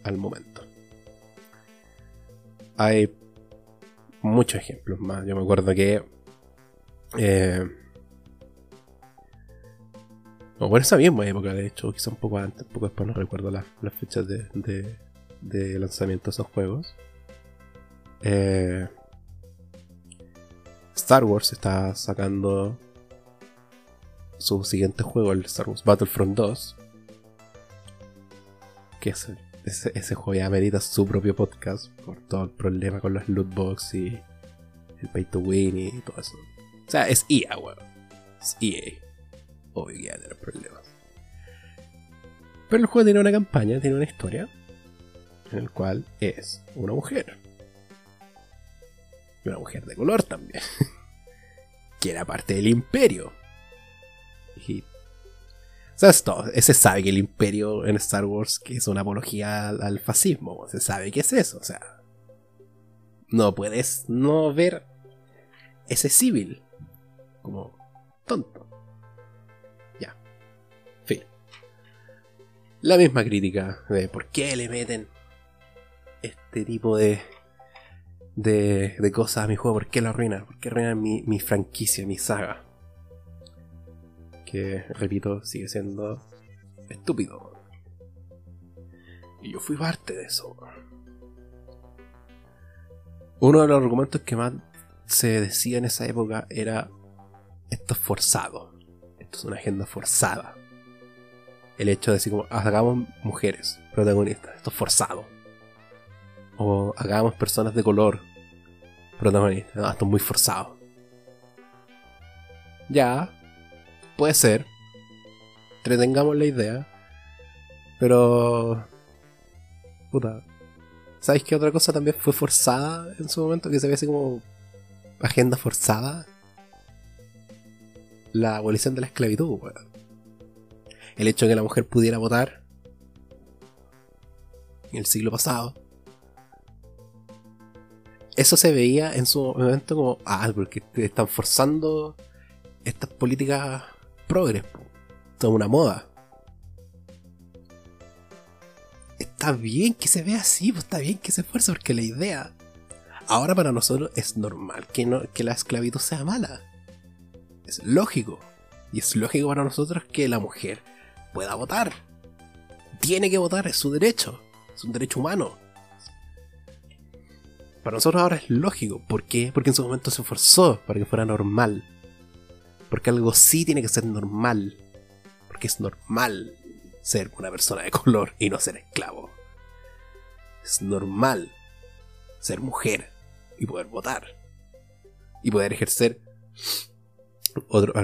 [0.03, 0.63] al momento.
[2.77, 3.11] Hay
[4.21, 5.25] muchos ejemplos más.
[5.25, 6.03] Yo me acuerdo que
[7.15, 7.65] eh,
[10.59, 13.13] o por esa misma época, de hecho, quizá un poco antes, un poco después no
[13.13, 13.65] recuerdo las,
[13.99, 14.97] fechas de,
[15.41, 16.95] de, lanzamiento de esos juegos.
[18.21, 18.87] Eh,
[20.95, 22.75] Star Wars está sacando
[24.39, 26.75] su siguiente juego, el Star Wars Battlefront 2.
[28.99, 33.29] Que ese, ese juego ya merita su propio podcast por todo el problema con las
[33.29, 34.19] loot box y
[35.01, 36.35] el pay to win y todo eso.
[36.87, 37.77] O sea, es EA, weón.
[38.41, 38.93] Es EA.
[39.73, 40.83] Obvio que problemas.
[42.69, 44.49] Pero el juego tiene una campaña, tiene una historia.
[45.51, 47.37] En el cual es una mujer.
[49.43, 50.61] Y una mujer de color también.
[51.99, 53.33] que era parte del imperio.
[54.67, 54.83] Y
[55.97, 59.69] o sea, esto, se sabe que el imperio en Star Wars que es una apología
[59.69, 60.67] al, fascismo.
[60.67, 61.57] Se sabe que es eso.
[61.57, 62.03] O sea,
[63.29, 64.85] no puedes no ver
[65.89, 66.61] ese civil
[67.47, 67.77] como
[68.25, 68.67] tonto.
[70.01, 70.15] Ya.
[71.05, 71.23] Fin.
[72.81, 75.07] La misma crítica de por qué le meten
[76.21, 77.21] este tipo de,
[78.35, 81.39] de, de cosas a mi juego, por qué lo arruinan, por qué arruinan mi, mi
[81.39, 82.63] franquicia, mi saga.
[84.45, 86.21] Que, repito, sigue siendo
[86.89, 87.53] estúpido.
[89.41, 90.57] Y yo fui parte de eso.
[93.39, 94.53] Uno de los argumentos que más
[95.05, 96.89] se decía en esa época era
[97.69, 98.73] esto es forzado.
[99.19, 100.55] Esto es una agenda forzada.
[101.77, 105.25] El hecho de decir como hagamos mujeres protagonistas, esto es forzado.
[106.57, 108.21] O hagamos personas de color
[109.19, 110.77] protagonistas, no, esto es muy forzado.
[112.89, 113.29] Ya,
[114.15, 114.65] puede ser.
[115.77, 116.87] Entretengamos la idea.
[117.99, 118.85] Pero...
[120.11, 120.41] Puta.
[121.19, 123.69] ¿Sabéis qué otra cosa también fue forzada en su momento?
[123.69, 124.41] Que se ve así como
[125.19, 126.25] agenda forzada
[128.41, 129.59] la abolición de la esclavitud,
[131.15, 132.61] El hecho de que la mujer pudiera votar
[134.91, 135.73] en el siglo pasado.
[138.35, 142.15] Eso se veía en su momento como, ah, porque están forzando
[142.85, 143.83] estas políticas
[144.27, 144.63] progres,
[145.39, 146.07] toda una moda.
[149.17, 152.53] Está bien que se vea así, está bien que se esfuerce, porque la idea
[153.27, 156.61] ahora para nosotros es normal que, no, que la esclavitud sea mala.
[157.67, 158.39] Es lógico.
[158.93, 160.81] Y es lógico para nosotros que la mujer
[161.33, 161.91] pueda votar.
[163.01, 164.41] Tiene que votar, es su derecho.
[164.73, 165.57] Es un derecho humano.
[167.83, 169.01] Para nosotros ahora es lógico.
[169.07, 169.51] ¿Por qué?
[169.53, 171.83] Porque en su momento se forzó para que fuera normal.
[172.89, 174.77] Porque algo sí tiene que ser normal.
[175.47, 176.53] Porque es normal
[177.01, 179.29] ser una persona de color y no ser esclavo.
[180.63, 181.51] Es normal
[182.39, 183.11] ser mujer
[183.59, 184.35] y poder votar.
[185.43, 186.21] Y poder ejercer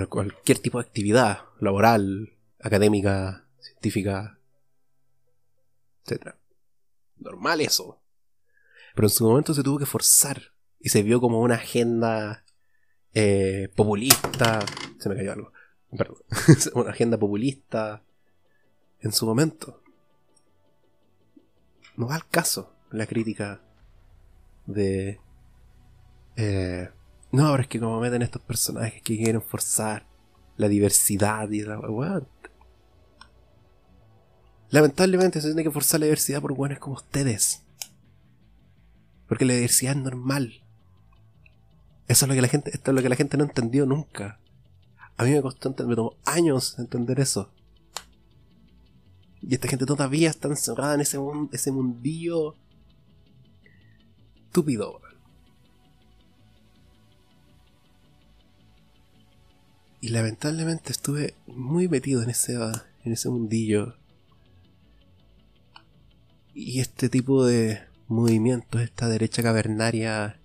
[0.10, 4.40] cualquier tipo de actividad laboral, académica, científica,
[6.06, 6.36] etc.
[7.18, 8.02] Normal eso.
[8.96, 12.44] Pero en su momento se tuvo que forzar y se vio como una agenda
[13.14, 14.60] eh, populista.
[15.00, 15.54] Se me cayó algo.
[15.98, 16.18] Perdón.
[16.76, 18.04] una agenda populista
[19.00, 19.82] en su momento.
[21.96, 23.62] No va al caso la crítica
[24.66, 25.20] de...
[26.36, 26.90] Eh,
[27.34, 30.06] no, pero es que como meten estos personajes que quieren forzar
[30.56, 31.82] la diversidad y la...
[34.70, 37.64] Lamentablemente se tiene que forzar la diversidad por buenos como ustedes.
[39.28, 40.62] Porque la diversidad es normal.
[42.08, 44.40] Eso es lo que la gente, esto es lo que la gente no entendió nunca.
[45.18, 47.52] A mí me costó, me tomó años entender eso.
[49.42, 51.18] Y esta gente todavía está encerrada en ese,
[51.52, 52.54] ese mundillo
[54.46, 55.02] estúpido.
[60.04, 63.96] Y lamentablemente estuve muy metido en ese, en ese mundillo.
[66.54, 70.42] Y este tipo de movimientos, esta derecha cavernaria,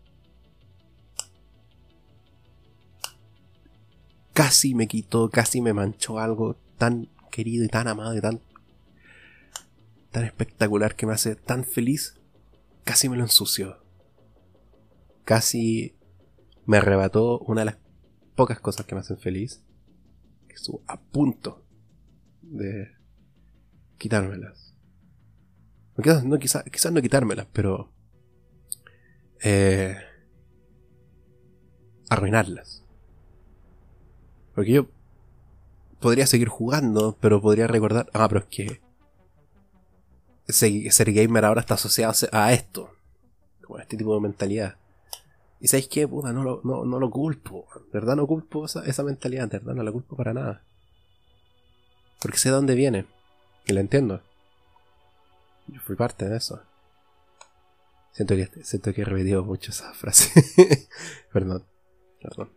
[4.32, 8.40] casi me quitó, casi me manchó algo tan querido y tan amado y tan,
[10.12, 12.14] tan espectacular que me hace tan feliz,
[12.84, 13.82] casi me lo ensució.
[15.24, 15.96] Casi
[16.64, 17.87] me arrebató una de las
[18.38, 19.60] pocas cosas que me hacen feliz,
[20.46, 21.64] que estuvo a punto
[22.40, 22.92] de
[23.98, 24.76] quitármelas.
[26.24, 27.90] No, quizás, quizás no quitármelas, pero
[29.42, 29.96] eh,
[32.08, 32.84] arruinarlas.
[34.54, 34.86] Porque yo
[35.98, 38.08] podría seguir jugando, pero podría recordar.
[38.12, 38.80] Ah, pero es que.
[40.46, 42.92] Ser gamer ahora está asociado a esto.
[43.62, 44.76] Como a este tipo de mentalidad.
[45.60, 47.66] Y sabéis qué, puta, no lo, no, no lo culpo.
[47.92, 48.16] ¿Verdad?
[48.16, 49.74] No culpo esa, mentalidad, ¿verdad?
[49.74, 50.62] No la culpo para nada.
[52.20, 53.06] Porque sé de dónde viene.
[53.66, 54.22] Y la entiendo.
[55.66, 56.62] Yo fui parte de eso.
[58.12, 60.30] Siento que, siento que he repetido mucho esa frase.
[61.32, 61.64] Perdón.
[62.22, 62.50] Perdón.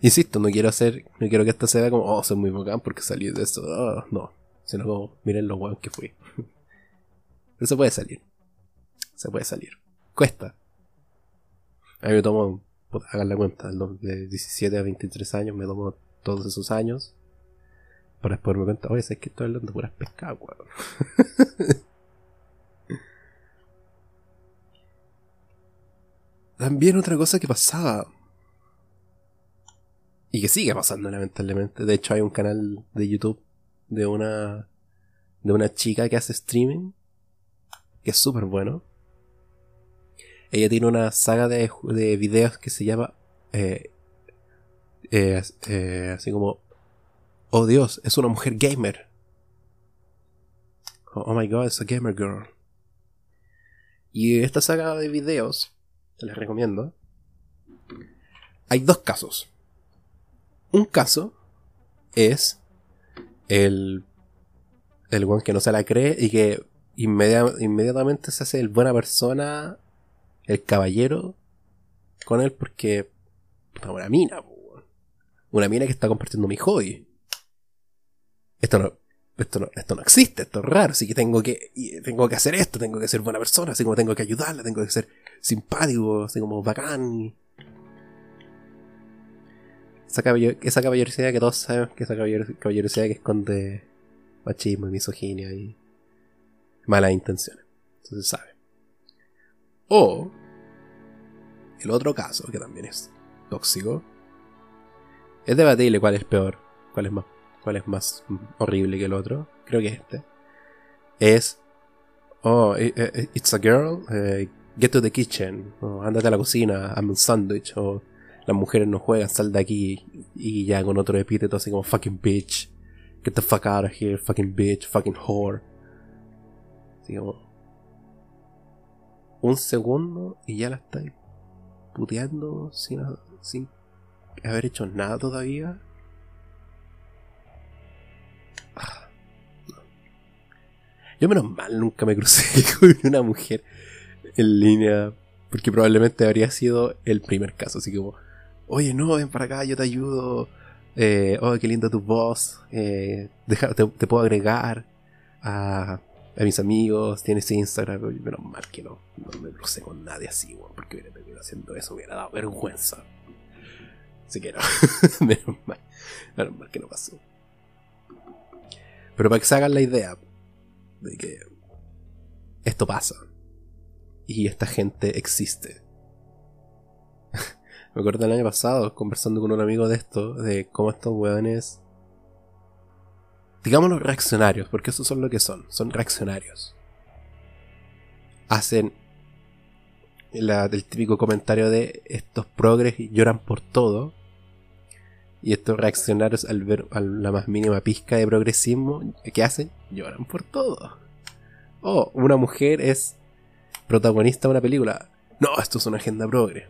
[0.00, 2.80] Insisto, no quiero hacer, no quiero que esto se vea como, oh, soy muy bacán
[2.80, 3.62] porque salí de eso.
[3.64, 4.32] Oh, no,
[4.64, 6.12] sino como, miren lo weón que fui.
[7.58, 8.20] Pero se puede salir.
[9.14, 9.70] Se puede salir.
[10.14, 10.54] Cuesta.
[12.04, 12.62] A mí me tomo,
[13.12, 17.14] hagan la cuenta, de 17 a 23 años me tomo todos esos años
[18.20, 20.66] para después me cuenta, oye, es que estoy hablando de puras pescadas, weón.
[26.58, 28.06] También otra cosa que pasaba
[30.30, 31.86] y que sigue pasando lamentablemente.
[31.86, 33.42] De hecho hay un canal de YouTube
[33.88, 34.68] de una
[35.42, 36.92] de una chica que hace streaming
[38.02, 38.82] que es súper bueno.
[40.54, 43.12] Ella tiene una saga de, de videos que se llama
[43.52, 43.90] eh,
[45.10, 46.60] eh, eh, así como
[47.50, 49.08] Oh Dios, es una mujer gamer.
[51.12, 52.46] Oh, oh my god, es a gamer girl.
[54.12, 55.74] Y esta saga de videos,
[56.20, 56.94] les recomiendo.
[58.68, 59.50] Hay dos casos.
[60.70, 61.34] Un caso
[62.14, 62.60] es
[63.48, 64.04] el,
[65.10, 66.64] el one que no se la cree y que
[66.94, 69.80] inmediatamente se hace el buena persona,
[70.46, 71.36] el caballero
[72.24, 73.10] con él porque
[73.88, 74.42] una mina,
[75.50, 77.06] una mina que está compartiendo mi hobby.
[78.60, 78.98] Esto no,
[79.36, 81.72] esto no, esto no existe, esto es raro, así que tengo que,
[82.02, 84.82] tengo que hacer esto, tengo que ser buena persona, así como tengo que ayudarla, tengo
[84.82, 85.08] que ser
[85.40, 87.34] simpático, así como bacán.
[90.06, 93.84] Esa, caballerosidad que todos sabemos que esa caballerosidad que esconde
[94.44, 95.76] machismo y misoginia y
[96.86, 97.64] malas intenciones.
[98.02, 98.53] Se sabe.
[99.96, 100.28] O
[101.78, 103.12] el otro caso, que también es
[103.48, 104.02] tóxico,
[105.46, 106.58] es debatible cuál es peor,
[106.92, 107.24] cuál es más,
[107.62, 108.24] cuál es más
[108.58, 109.46] horrible que el otro.
[109.64, 110.24] Creo que este.
[111.20, 111.60] Es,
[112.42, 117.10] oh, it's a girl, eh, get to the kitchen, o andate a la cocina, hazme
[117.10, 118.02] un sándwich, o
[118.48, 120.24] las mujeres no juegan, sal de aquí.
[120.34, 122.68] Y ya con otro epíteto así como fucking bitch.
[123.22, 125.60] Get the fuck out of here, fucking bitch, fucking whore.
[127.00, 127.53] Así como
[129.44, 131.12] un segundo y ya la estáis
[131.94, 133.02] puteando sin,
[133.42, 133.68] sin
[134.42, 135.78] haber hecho nada todavía.
[138.74, 139.06] Ah,
[141.20, 143.62] yo menos mal nunca me crucé con una mujer
[144.34, 145.12] en línea,
[145.50, 148.14] porque probablemente habría sido el primer caso, así como,
[148.66, 150.48] oye, no, ven para acá, yo te ayudo,
[150.96, 154.86] eh, oh, qué linda tu voz, eh, te, puedo agregar
[155.42, 156.00] a
[156.36, 160.56] a, mis amigos, tienes Instagram, menos mal que no, no me crucé con nadie así,
[160.74, 163.04] porque hubiera terminado haciendo eso, hubiera dado vergüenza.
[164.26, 164.58] Así que no,
[165.26, 165.80] menos mal,
[166.36, 167.18] menos mal que no pasó.
[169.16, 170.18] Pero para que se hagan la idea
[171.00, 171.38] de que
[172.64, 173.14] esto pasa
[174.26, 175.82] y esta gente existe.
[177.94, 181.80] Me acuerdo el año pasado conversando con un amigo de esto, de cómo estos weones,
[183.64, 186.74] digamos los reaccionarios, porque esos son lo que son, son reaccionarios.
[188.48, 188.92] Hacen
[190.32, 194.12] el típico comentario de estos progres lloran por todo.
[195.42, 199.70] Y estos reaccionarios al ver la más mínima pizca de progresismo, ¿qué hacen?
[199.90, 200.98] Lloran por todo.
[201.82, 203.16] Oh, una mujer es
[203.86, 205.10] protagonista de una película.
[205.40, 206.66] No, esto es una agenda progre.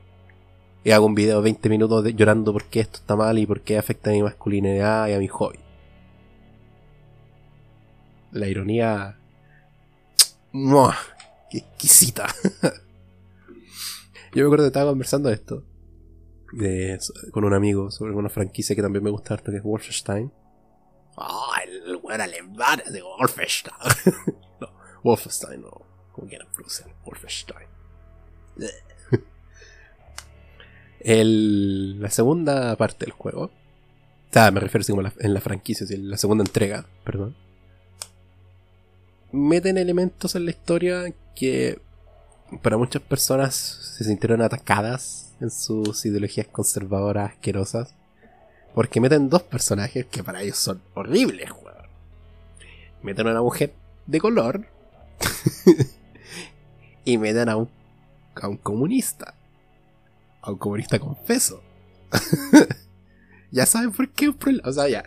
[0.83, 3.79] Y hago un video de 20 minutos llorando porque esto está mal y por qué
[3.79, 5.64] afecta a mi masculinidad y a mi hobby.
[8.35, 9.17] La ironía...
[10.53, 10.97] ¡Muah!
[11.51, 12.27] ¡Qué exquisita!
[14.33, 15.65] Yo me acuerdo que estaba conversando esto
[17.31, 20.33] con un amigo sobre una franquicia que también me gusta harto, que es Wolfenstein.
[21.17, 21.61] ¡Ah!
[21.65, 23.77] el buen alemán de Wolfenstein.
[24.61, 24.69] no,
[25.03, 25.83] Wolfenstein, no.
[26.13, 27.69] Como quieran pronunciar, Wolfenstein.
[31.01, 33.51] El, la segunda parte del juego.
[34.37, 37.37] O me refiero así como en la franquicia, la segunda entrega, perdón.
[39.35, 41.81] Meten elementos en la historia que
[42.63, 47.97] para muchas personas se sintieron atacadas en sus ideologías conservadoras asquerosas.
[48.77, 51.89] Porque meten dos personajes que para ellos son horribles, weón.
[53.03, 53.75] Meten a una mujer
[54.07, 54.67] de color.
[57.05, 57.69] y meten a un,
[58.37, 59.35] a un comunista.
[60.43, 61.61] A un comunista confeso.
[63.51, 64.33] ya saben por qué
[64.63, 65.03] O sea, ya.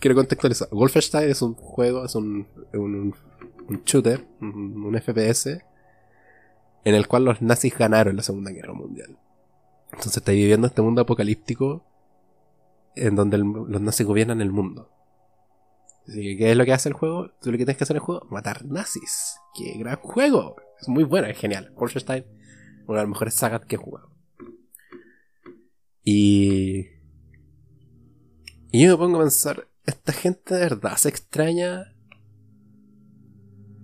[0.00, 0.68] Quiero contextualizar.
[0.70, 3.14] Wolfenstein es un juego, es un, un,
[3.68, 5.62] un shooter, un, FPS
[6.84, 9.18] en el cual los nazis ganaron la Segunda Guerra Mundial.
[9.86, 11.84] Entonces está viviendo este mundo apocalíptico
[12.94, 14.90] en donde los nazis gobiernan el mundo.
[16.06, 17.30] ¿qué es lo que hace el juego?
[17.40, 19.36] Tú lo que tienes que hacer en el juego, matar nazis.
[19.54, 20.56] ¡Qué gran juego!
[20.80, 21.72] Es muy bueno, es genial.
[21.76, 22.24] Wolfenstein,
[22.86, 24.10] una de las mejores sagas que he jugado.
[26.02, 26.86] Y...
[28.70, 31.94] Y yo me pongo a pensar, ¿esta gente de verdad se extraña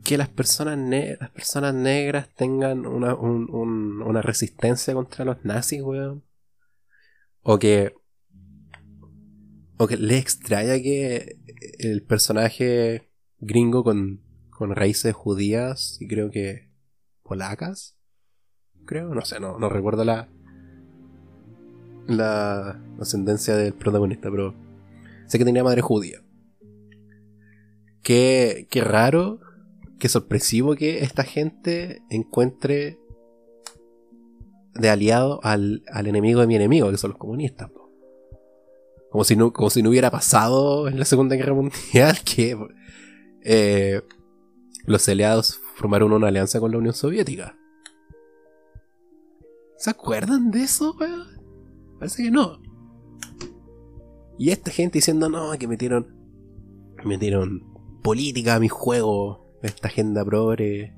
[0.05, 0.79] que las personas,
[1.19, 6.23] las personas negras tengan una, una resistencia contra los nazis, weón.
[7.43, 7.95] O que.
[9.79, 11.39] O que le extraña que
[11.79, 16.71] el personaje gringo con, con raíces judías y creo que
[17.23, 17.97] polacas.
[18.85, 20.29] Creo, no sé, no, no recuerdo la.
[22.07, 24.55] La ascendencia del protagonista, pero
[25.27, 26.21] sé que tenía madre judía.
[28.03, 29.41] Qué, qué raro
[30.05, 33.01] qué sorpresivo que esta gente encuentre
[34.75, 37.71] de aliado al, enemigo de mi enemigo, que son los comunistas.
[39.11, 42.55] Como si, no, como si no hubiera pasado en la Segunda Guerra Mundial que
[43.45, 44.03] eh,
[44.85, 47.57] los aliados formaron una alianza con la Unión Soviética.
[49.79, 50.99] ¿Se acuerdan de eso,
[51.99, 52.61] Parece que no.
[54.39, 56.15] Y esta gente diciendo, no, que metieron,
[57.07, 60.95] metieron política a mi juego esta agenda progre.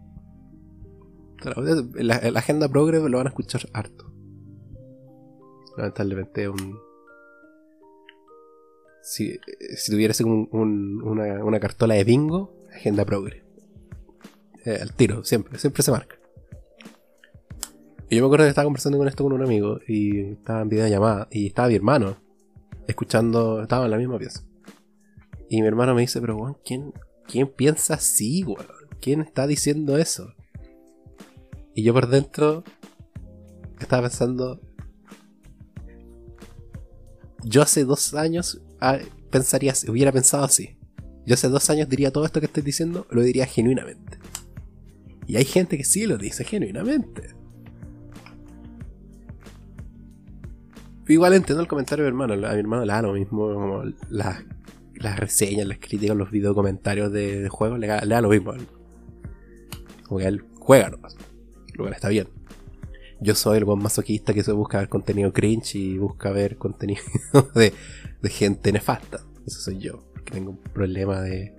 [1.94, 4.12] La, agenda progre lo van a escuchar harto.
[5.76, 6.78] Lamentablemente un.
[9.02, 9.38] Si,
[9.76, 10.48] si tuviera un,
[11.02, 13.44] una, una, cartola de bingo, agenda progre.
[14.64, 16.16] Eh, al tiro, siempre, siempre se marca.
[18.08, 20.68] Y yo me acuerdo que estaba conversando con esto con un amigo y estaba en
[20.68, 22.16] videollamada y estaba mi hermano
[22.86, 24.42] escuchando, estaba en la misma pieza.
[25.48, 26.92] Y mi hermano me dice, pero ¿quién,
[27.26, 28.66] ¿quién piensa así, weón?
[29.00, 30.32] ¿Quién está diciendo eso?
[31.74, 32.64] Y yo por dentro
[33.78, 34.60] estaba pensando.
[37.44, 38.98] Yo hace dos años ah,
[39.30, 40.78] pensaría, hubiera pensado así.
[41.26, 44.18] Yo hace dos años diría todo esto que estoy diciendo, lo diría genuinamente.
[45.26, 47.34] Y hay gente que sí lo dice genuinamente.
[51.08, 52.46] Igual entiendo el comentario de mi hermano.
[52.46, 53.52] A mi hermano le da lo mismo.
[53.52, 54.42] Como las
[54.96, 58.54] las reseñas, las críticas, los video comentarios de, juegos, le, da lo mismo.
[60.04, 61.16] Como que él juega nomás.
[61.74, 62.28] Lo cual está bien.
[63.20, 67.02] Yo soy el buen masoquista que se busca ver contenido cringe y busca ver contenido
[67.54, 67.72] de,
[68.28, 69.20] gente nefasta.
[69.46, 70.04] Eso soy yo.
[70.24, 71.54] Que tengo un problema de.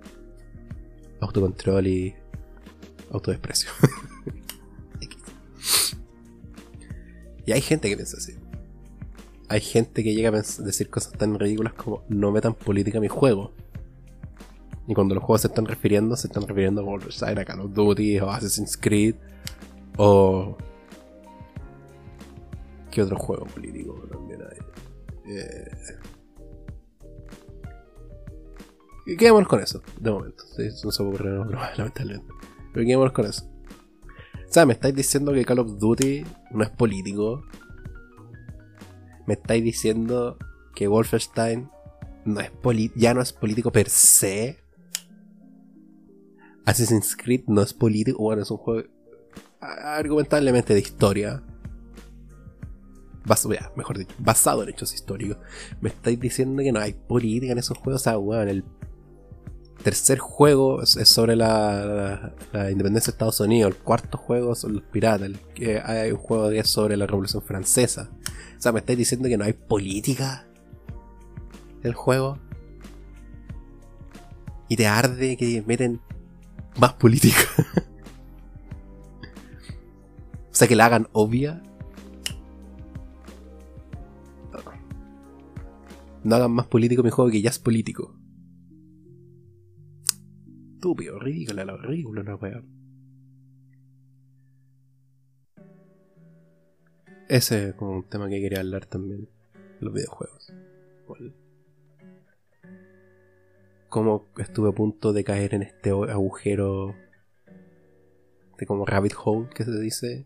[1.20, 2.14] autocontrol y
[3.10, 3.70] autodesprecio.
[7.46, 8.37] y hay gente que piensa así.
[9.48, 13.08] Hay gente que llega a decir cosas tan ridículas como no metan política a mi
[13.08, 13.52] juego.
[14.86, 18.30] Y cuando los juegos se están refiriendo, se están refiriendo a Call of Duty, o
[18.30, 19.16] Assassin's Creed,
[19.96, 20.56] o.
[22.90, 25.34] ¿Qué otro juego político también hay?
[25.34, 25.70] Eh...
[29.18, 30.44] Quedémonos con eso, de momento.
[30.84, 31.30] no se ocurre
[31.76, 32.32] lamentablemente.
[32.72, 33.44] Pero quedémonos con eso.
[34.34, 37.44] O sea, me estáis diciendo que Call of Duty no es político.
[39.28, 40.38] Me estáis diciendo
[40.74, 41.68] que Wolfenstein
[42.24, 42.50] no es
[42.96, 44.56] ya no es político per se.
[46.64, 48.22] Assassin's Creed no es político.
[48.22, 48.88] Bueno, es un juego
[49.60, 51.42] argumentablemente de historia.
[53.76, 55.36] mejor dicho, basado en hechos históricos.
[55.82, 58.00] Me estáis diciendo que no hay política en esos juegos.
[58.00, 58.64] O sea, bueno, el
[59.82, 62.34] tercer juego es sobre la,
[62.70, 63.72] independencia de Estados Unidos.
[63.72, 65.30] El cuarto juego son los piratas.
[65.84, 68.10] hay un juego que es sobre la Revolución Francesa.
[68.58, 70.46] O sea, me estáis diciendo que no hay política
[71.80, 72.38] en el juego.
[74.68, 76.00] Y te arde que meten
[76.78, 77.40] más política.
[80.50, 81.62] o sea, que la hagan obvia.
[86.24, 88.17] No hagan más político mi juego que ya es político
[90.78, 92.62] estúpido, ridículo, lo ridículo la wea.
[97.28, 99.28] Ese es como un tema que quería hablar también.
[99.80, 100.52] Los videojuegos.
[103.88, 106.94] Cómo estuve a punto de caer en este agujero
[108.56, 110.24] de como rabbit hole que se dice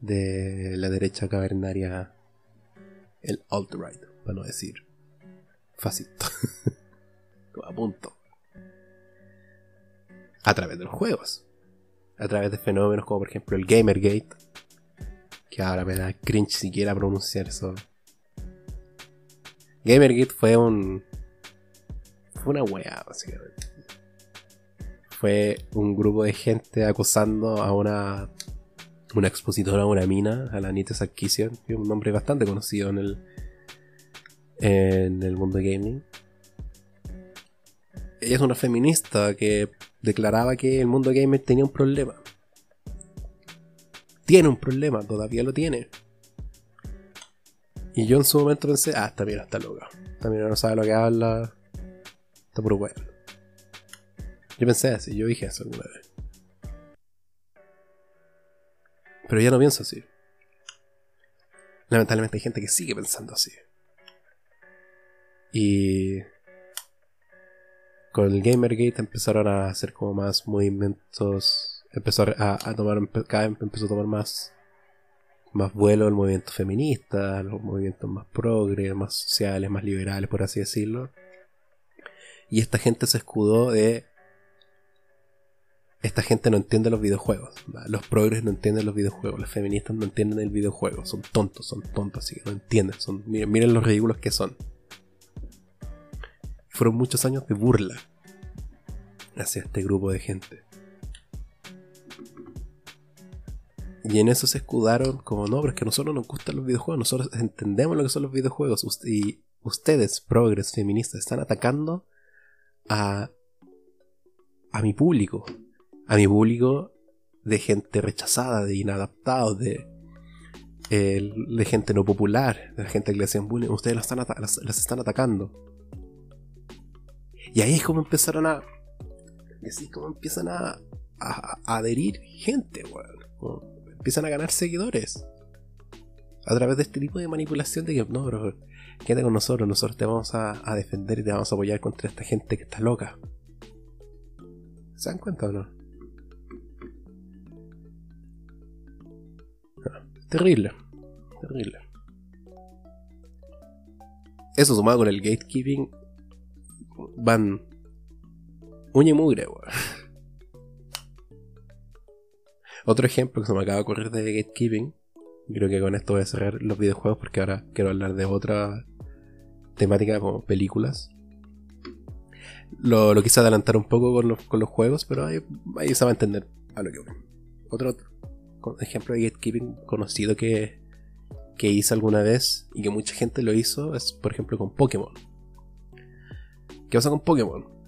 [0.00, 2.14] de la derecha cavernaria
[3.22, 4.86] el alt-right, para no decir
[5.76, 6.26] fascista.
[7.64, 8.19] a punto
[10.44, 11.44] a través de los juegos.
[12.18, 14.28] A través de fenómenos como por ejemplo el Gamergate.
[15.50, 17.74] Que ahora me da cringe siquiera pronunciar eso.
[19.84, 21.02] Gamergate fue un.
[22.34, 23.66] Fue una wea, básicamente.
[25.10, 28.30] Fue un grupo de gente acusando a una.
[29.12, 31.00] Una expositora, una mina, a la Anita es
[31.68, 33.24] un nombre bastante conocido en el.
[34.60, 36.04] En el mundo gaming.
[38.20, 39.70] Ella es una feminista que
[40.02, 42.14] declaraba que el mundo gamer tenía un problema.
[44.24, 45.88] Tiene un problema, todavía lo tiene.
[47.94, 49.88] Y yo en su momento pensé, ah, esta mira está loca.
[50.12, 51.54] Esta mira no sabe lo que habla.
[52.48, 53.02] Está puro bueno.
[54.58, 56.10] Yo pensé así, yo dije eso alguna vez.
[59.28, 60.04] Pero ya no pienso así.
[61.88, 63.52] Lamentablemente hay gente que sigue pensando así.
[65.52, 66.20] Y
[68.12, 71.84] con el Gamergate empezaron a hacer como más movimientos.
[71.92, 72.98] Empezó a, tomar.
[73.26, 74.52] Cada vez empezó a tomar más.
[75.52, 80.60] Más vuelo el movimiento feminista, los movimientos más progres, más sociales, más liberales, por así
[80.60, 81.10] decirlo.
[82.48, 84.04] Y esta gente se escudó de.
[86.02, 87.54] Esta gente no entiende los videojuegos.
[87.88, 89.40] Los progres no entienden los videojuegos.
[89.40, 91.04] Las feministas no entienden el videojuego.
[91.04, 92.98] Son tontos, son tontos, así que no entienden.
[93.00, 94.56] Son, miren, miren los ridículos que son
[96.70, 97.96] fueron muchos años de burla
[99.36, 100.62] hacia este grupo de gente.
[104.04, 106.66] Y en eso se escudaron como, no, pero es que a nosotros nos gustan los
[106.66, 108.84] videojuegos, nosotros entendemos lo que son los videojuegos.
[109.04, 112.06] Y ustedes, progres feministas, están atacando
[112.88, 113.30] a,
[114.72, 115.44] a mi público.
[116.06, 116.92] A mi público
[117.44, 119.86] de gente rechazada, de inadaptados, de,
[120.88, 123.68] de gente no popular, de la gente que le hacen bullying.
[123.68, 125.69] Ustedes están, las están atacando.
[127.52, 128.62] Y ahí es como empezaron a.
[129.66, 130.78] Así es como empiezan a,
[131.18, 133.64] a, adherir gente, weón.
[133.92, 135.26] Empiezan a ganar seguidores.
[136.46, 138.56] A través de este tipo de manipulación de que, no, bro,
[139.04, 142.08] quédate con nosotros, nosotros te vamos a, a defender y te vamos a apoyar contra
[142.08, 143.18] esta gente que está loca.
[144.96, 145.68] ¿Se dan cuenta o no?
[149.86, 150.72] Ah, terrible,
[151.40, 151.78] terrible.
[154.56, 155.90] Eso sumado con el gatekeeping
[157.16, 157.62] van
[158.92, 159.46] uña y mugre,
[162.86, 164.94] Otro ejemplo que se me acaba de ocurrir de gatekeeping.
[165.52, 168.86] Creo que con esto voy a cerrar los videojuegos porque ahora quiero hablar de otra
[169.76, 171.10] temática como películas.
[172.78, 175.42] Lo, quise adelantar un poco con los, con los juegos, pero ahí,
[175.94, 177.14] se va a entender a lo que voy.
[177.68, 177.96] Otro,
[178.80, 180.80] ejemplo de gatekeeping conocido que,
[181.56, 185.12] que hice alguna vez y que mucha gente lo hizo es, por ejemplo, con Pokémon.
[186.90, 187.80] ¿Qué pasa con Pokémon?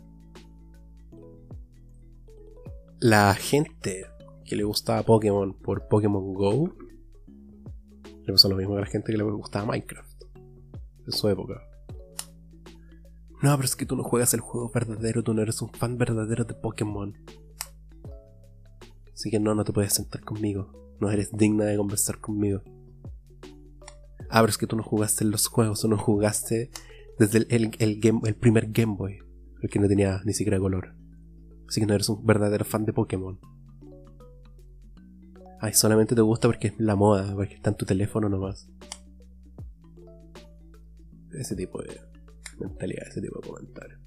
[3.03, 4.07] la gente
[4.44, 6.72] que le gustaba Pokémon por Pokémon Go
[8.24, 10.22] le pasó lo mismo que a la gente que le gustaba Minecraft
[11.07, 11.61] en su época.
[13.42, 15.98] No, pero es que tú no juegas el juego verdadero, tú no eres un fan
[15.98, 17.12] verdadero de Pokémon.
[19.12, 20.96] Así que no, no te puedes sentar conmigo.
[21.00, 22.62] No eres digna de conversar conmigo.
[24.30, 26.70] Ah, pero es que tú no jugaste los juegos, tú no jugaste
[27.26, 29.18] desde el, primer Game Boy,
[29.62, 30.94] el que no tenía ni siquiera color.
[31.68, 33.38] Así que no eres un verdadero fan de Pokémon.
[35.60, 38.68] Ay, solamente te gusta porque es la moda, porque está en tu teléfono nomás.
[41.30, 42.00] Ese tipo de
[42.58, 44.00] mentalidad, ese tipo de comentarios.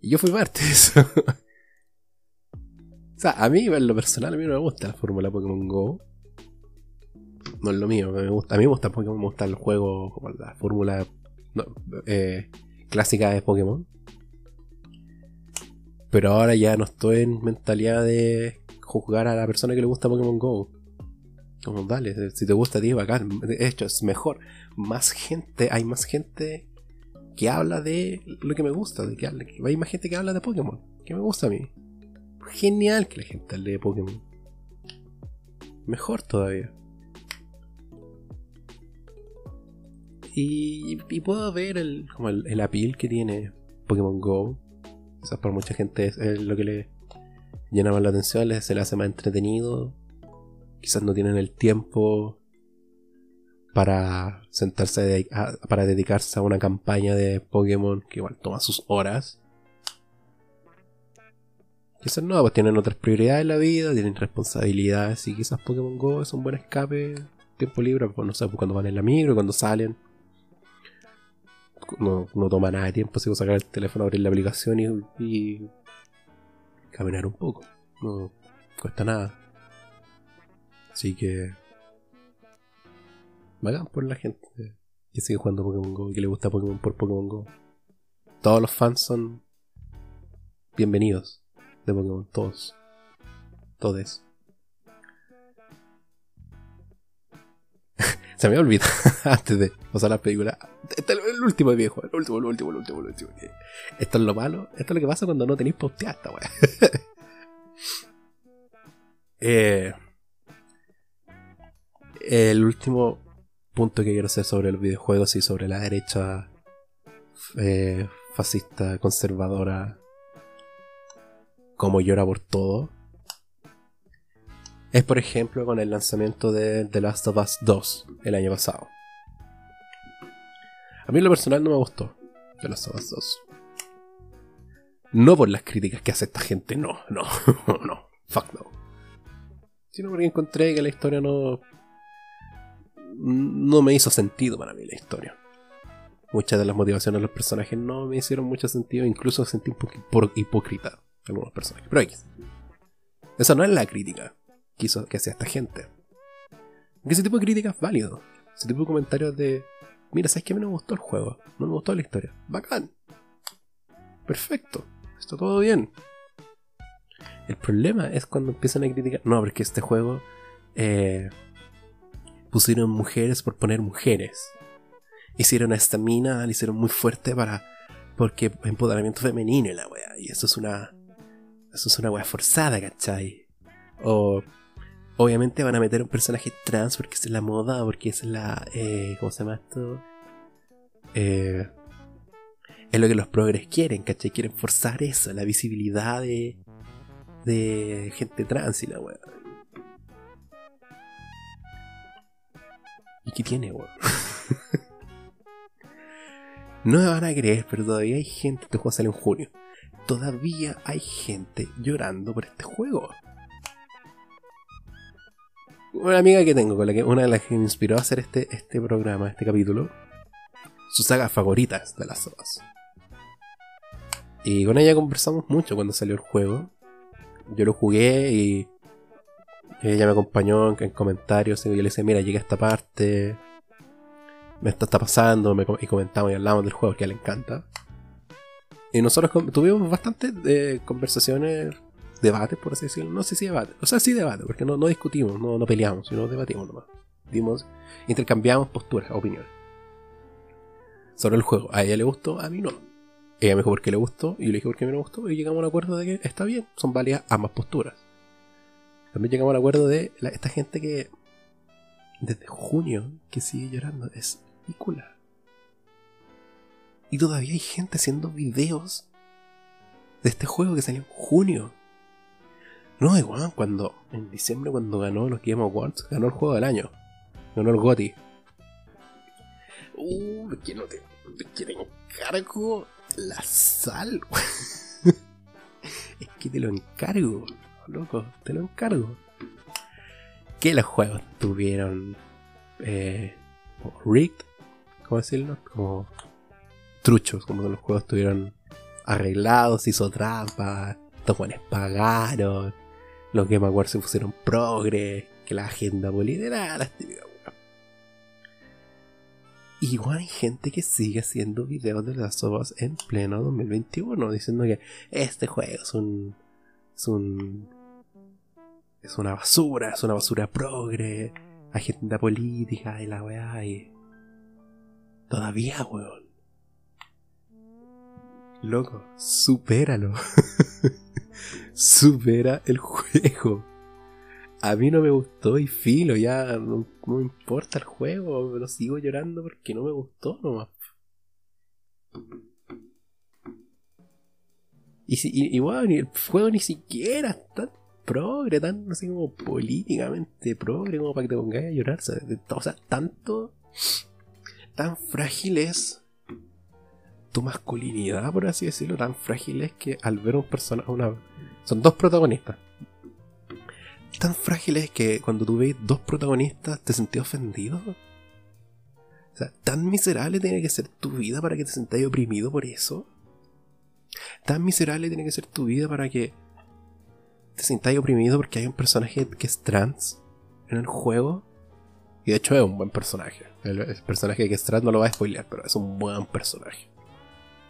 [0.00, 1.00] Y yo fui parte de eso.
[2.52, 5.66] o sea, a mí, en lo personal, a mí no me gusta la fórmula Pokémon
[5.66, 5.98] Go.
[7.62, 10.10] No es lo mío, me gusta, a mí me gusta Pokémon, me gusta el juego,
[10.12, 11.06] como la fórmula
[12.06, 12.50] eh,
[12.90, 13.86] clásica de Pokémon.
[16.10, 20.08] Pero ahora ya no estoy en mentalidad de juzgar a la persona que le gusta
[20.08, 20.70] Pokémon Go.
[21.64, 23.40] Como dale, si te gusta a ti, bacán.
[23.40, 24.38] De hecho, es mejor.
[24.76, 26.68] Más gente, hay más gente
[27.36, 29.06] que habla de lo que me gusta.
[29.06, 30.80] De que hay más gente que habla de Pokémon.
[31.04, 31.70] Que me gusta a mí.
[32.52, 34.22] Genial que la gente hable de Pokémon.
[35.86, 36.72] Mejor todavía.
[40.36, 43.52] Y, puedo ver el, como el, el appeal que tiene
[43.86, 44.58] Pokémon Go.
[45.22, 46.88] Quizás para mucha gente es, lo que le
[47.70, 49.94] llama más la atención, se le hace más entretenido.
[50.80, 52.38] Quizás no tienen el tiempo
[53.72, 55.28] para sentarse
[55.68, 59.40] para dedicarse a una campaña de Pokémon que igual toma sus horas.
[62.02, 66.22] Quizás no, pues tienen otras prioridades en la vida, tienen responsabilidades y quizás Pokémon Go
[66.22, 67.14] es un buen escape,
[67.56, 69.96] tiempo libre, pues no sé, pues cuando van en la micro, cuando salen
[71.98, 74.80] no, toma nada de tiempo, así sacar el teléfono, abrir la aplicación
[75.18, 75.70] y,
[76.90, 77.62] caminar un poco.
[78.02, 78.32] No
[78.80, 79.34] cuesta nada.
[80.92, 81.52] Así que.
[83.60, 84.48] Vagan por la gente
[85.12, 87.46] que sigue jugando Pokémon Go y que le gusta Pokémon por Pokémon Go.
[88.42, 89.42] Todos los fans son
[90.76, 91.42] bienvenidos
[91.86, 92.74] de Pokémon, todos.
[93.78, 94.23] Todes.
[98.36, 98.90] Se me olvidado
[99.24, 100.58] antes de pasar la película.
[100.96, 103.30] Este es el último viejo, el último, el último, el último, el último.
[103.98, 106.30] Esto es lo malo, esto es lo que pasa cuando no tenéis posteada esta
[109.40, 109.92] eh,
[112.20, 113.18] el último
[113.74, 116.50] punto que quiero hacer sobre los videojuegos y sobre la derecha
[117.58, 119.98] eh, fascista, conservadora,
[121.76, 122.90] como llora por todo
[124.94, 128.86] es por ejemplo con el lanzamiento de The Last of Us 2 el año pasado.
[131.04, 132.16] A mí en lo personal no me gustó
[132.60, 133.38] The Last of Us 2.
[135.14, 137.22] No por las críticas que hace esta gente, no, no,
[137.84, 138.70] no, fuck no.
[139.90, 141.60] Sino porque encontré que la historia no.
[143.16, 145.36] No me hizo sentido para mí la historia.
[146.32, 149.76] Muchas de las motivaciones de los personajes no me hicieron mucho sentido, incluso sentí un
[149.76, 151.88] poco hipócrita algunos personajes.
[151.90, 152.00] Pero.
[153.38, 154.36] Esa no es la crítica
[154.76, 155.88] que, que hacía esta gente.
[157.04, 158.22] ese tipo de críticas es válido.
[158.56, 159.64] Ese tipo de comentarios de,
[160.12, 161.38] mira, ¿sabes que a mí no me gustó el juego?
[161.58, 162.32] No me gustó la historia.
[162.48, 162.90] Bacán.
[164.26, 164.86] Perfecto.
[165.18, 165.90] Está todo bien.
[167.48, 170.22] El problema es cuando empiezan a criticar, no, porque este juego
[170.74, 171.28] eh,
[172.50, 174.50] pusieron mujeres por poner mujeres.
[175.36, 177.64] Hicieron a esta mina, la hicieron muy fuerte para.
[178.16, 180.12] Porque empoderamiento femenino y la wea.
[180.16, 180.94] Y eso es una.
[181.72, 183.48] Eso es una wea forzada, ¿cachai?
[184.02, 184.42] O
[185.16, 188.66] obviamente van a meter un personaje trans porque es la moda, porque es la.
[188.74, 190.02] Eh, ¿Cómo se llama esto?
[191.14, 191.68] Eh,
[192.90, 194.30] es lo que los progres quieren, ¿cachai?
[194.30, 196.56] Quieren forzar eso, la visibilidad de,
[197.44, 199.18] de gente trans y la weá.
[203.26, 203.88] ¿Y qué tiene, weón?
[206.84, 208.64] no me van a creer, pero todavía hay gente.
[208.64, 209.50] Este juego sale en junio.
[210.06, 213.08] Todavía hay gente llorando por este juego
[215.94, 218.18] una amiga que tengo, con la que, una de las que me inspiró a hacer
[218.18, 219.88] este, este programa, este capítulo,
[220.90, 222.60] sus sagas favoritas de las sopas.
[224.44, 226.70] Y con ella conversamos mucho cuando salió el juego.
[227.56, 228.68] Yo lo jugué y
[229.82, 233.36] ella me acompañó en, comentarios y yo le decía, mira, llegué a esta parte,
[234.60, 237.64] me está, pasando, y comentamos y hablamos del juego que a ella le encanta.
[238.92, 241.74] Y nosotros tuvimos bastantes eh, conversaciones
[242.24, 243.10] debate, por así decirlo.
[243.10, 243.74] No sé si debate.
[243.80, 246.84] O sea, sí debate, porque no, no discutimos, no, no peleamos, sino debatimos nomás.
[247.30, 247.66] Dimos,
[248.08, 249.48] intercambiamos posturas, opiniones.
[251.14, 251.68] Sobre el juego.
[251.72, 252.70] A ella le gustó, a mí no.
[253.40, 255.28] Ella me dijo por qué le gustó y yo le dije por qué me gustó
[255.28, 257.94] y llegamos al acuerdo de que está bien, son válidas ambas posturas.
[259.12, 261.10] También llegamos al acuerdo de esta gente que
[262.20, 264.10] desde junio que sigue llorando.
[264.14, 265.16] Es ridícula.
[267.10, 269.04] Y todavía hay gente haciendo videos
[270.22, 271.72] de este juego que salió en junio.
[273.00, 276.90] No, igual, cuando en diciembre, cuando ganó los Game Awards, ganó el juego del año.
[277.56, 278.14] Ganó el GOTY.
[279.96, 281.02] Uh, que no te,
[281.72, 282.86] encargo
[283.16, 284.20] la sal.
[286.20, 287.44] es que te lo encargo,
[287.86, 289.16] loco, te lo encargo.
[290.60, 292.16] Que los juegos tuvieron
[292.80, 293.34] eh,
[294.04, 294.44] rigged,
[295.06, 295.58] ¿cómo decirlo?
[295.72, 296.06] Como
[297.02, 298.54] truchos, como los juegos estuvieron
[299.04, 302.74] arreglados, hizo trampas, los buenos pagaron,
[303.34, 307.24] los Game Awards se pusieron progres, que la agenda política, las típicas
[309.80, 314.80] Igual hay gente que sigue haciendo videos de las of en pleno 2021 diciendo que
[315.10, 316.34] este juego es un.
[316.96, 317.68] es un.
[319.02, 321.34] es una basura, es una basura progre,
[321.72, 323.92] agenda política y la weá y.
[325.28, 326.23] Todavía, weón.
[328.64, 330.14] Loco, supéralo.
[331.74, 333.64] Supera el juego
[334.64, 338.96] a mí no me gustó y filo, ya no, me importa el juego, lo sigo
[338.96, 340.68] llorando porque no me gustó nomás.
[345.06, 347.70] Y, si, y, el juego ni siquiera está
[348.06, 351.98] progre, tan así como políticamente progre como para que te pongas a llorar.
[352.48, 353.52] O sea, tanto,
[354.74, 356.03] tan frágil es
[357.34, 361.12] tu masculinidad, por así decirlo, tan frágil es que al ver un personaje, una,
[361.64, 362.56] son dos protagonistas,
[364.20, 367.80] tan frágiles que cuando tú ves dos protagonistas te sentís ofendido.
[367.86, 372.64] O sea, tan miserable tiene que ser tu vida para que te sentáis oprimido por
[372.64, 373.04] eso.
[374.46, 376.32] Tan miserable tiene que ser tu vida para que
[377.56, 380.22] te sintáis oprimido porque hay un personaje que es trans
[380.68, 381.42] en el juego.
[382.24, 383.44] Y de hecho es un buen personaje.
[383.64, 386.93] El, personaje que es trans no lo va a spoilear, pero es un buen personaje.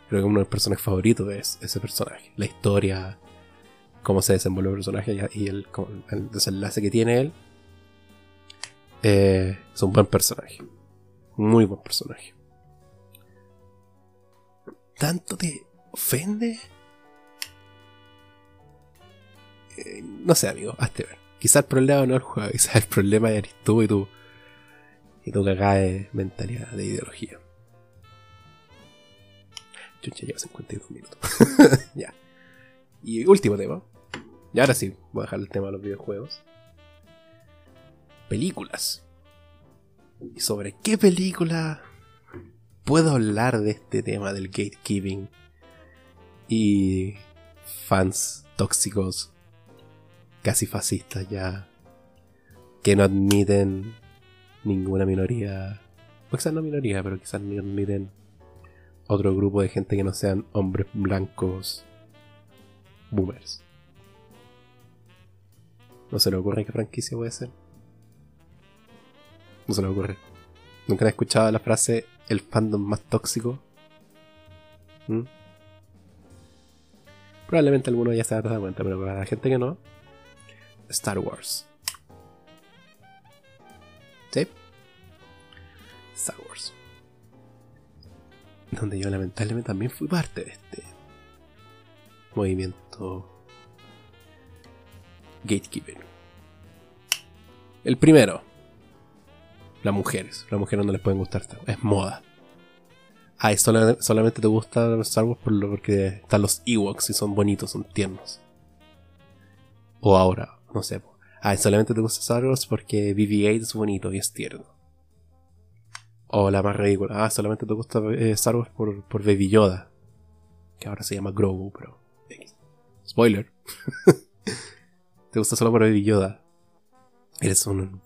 [0.09, 2.33] Creo que uno de mis personajes favoritos es ese personaje.
[2.37, 3.19] La historia,
[4.03, 5.67] cómo se desenvuelve el personaje y el,
[6.31, 7.33] desenlace que tiene él.
[9.03, 10.59] Eh, es un buen personaje.
[11.37, 12.35] Muy buen personaje.
[14.97, 16.59] ¿Tanto te ofende?
[19.77, 21.19] Eh, no sé, amigo, hazte ver.
[21.39, 24.09] Quizás el problema no es el juego, quizás el problema eres tú y tú.
[25.25, 27.39] Y tu cagada de mentalidad, de ideología.
[30.05, 31.19] Chucha, lleva 52 minutos.
[31.95, 32.13] ya.
[33.03, 33.83] Y último tema.
[34.53, 36.43] Y ahora sí, voy a dejar el tema de los videojuegos.
[38.29, 39.03] Películas.
[40.35, 41.83] ¿Y sobre qué película
[42.85, 45.29] puedo hablar de este tema del gatekeeping?
[46.49, 47.15] Y
[47.87, 49.33] fans tóxicos,
[50.43, 51.69] casi fascistas ya,
[52.83, 53.95] que no admiten
[54.65, 55.81] ninguna minoría,
[56.31, 58.11] o quizás no minoría, pero quizás no admiten
[59.07, 61.85] otro grupo de gente que no sean hombres blancos
[63.11, 63.63] boomers.
[66.11, 67.51] ¿No se le ocurre qué franquicia puede ser?
[69.67, 70.17] No se le ocurre.
[70.87, 73.59] ¿Nunca han escuchado la frase el fandom más tóxico?
[75.09, 75.23] ¿Mm?
[77.47, 79.79] Probablemente alguno ya se dado cuenta, pero para la gente que no,
[80.89, 81.67] Star Wars.
[84.31, 84.47] ¿Sí?
[86.15, 86.73] Star Wars.
[88.81, 90.83] Donde yo lamentablemente también fui parte de este
[92.35, 93.29] movimiento
[95.45, 95.99] gatekeeper.
[97.85, 98.43] El primero,
[99.83, 100.47] las mujeres.
[100.51, 102.23] Las mujeres no les pueden gustar Es moda.
[103.39, 107.85] Ay, solamente te gusta Star Wars por porque están los Ewoks y son bonitos, son
[107.85, 108.41] tiernos.
[110.01, 111.03] O ahora, no sé.
[111.43, 114.65] Ay, solamente te gusta Star Wars porque BB-8 es bonito y es tierno.
[116.37, 117.25] O la más ridícula.
[117.25, 119.93] Ah, solamente te gusta eh, Star Wars por, por Baby Yoda.
[120.81, 122.01] Que ahora se llama Grogu, pero.
[123.07, 123.53] Spoiler.
[125.31, 126.43] te gusta solo por Baby Yoda,
[127.41, 128.03] eres un,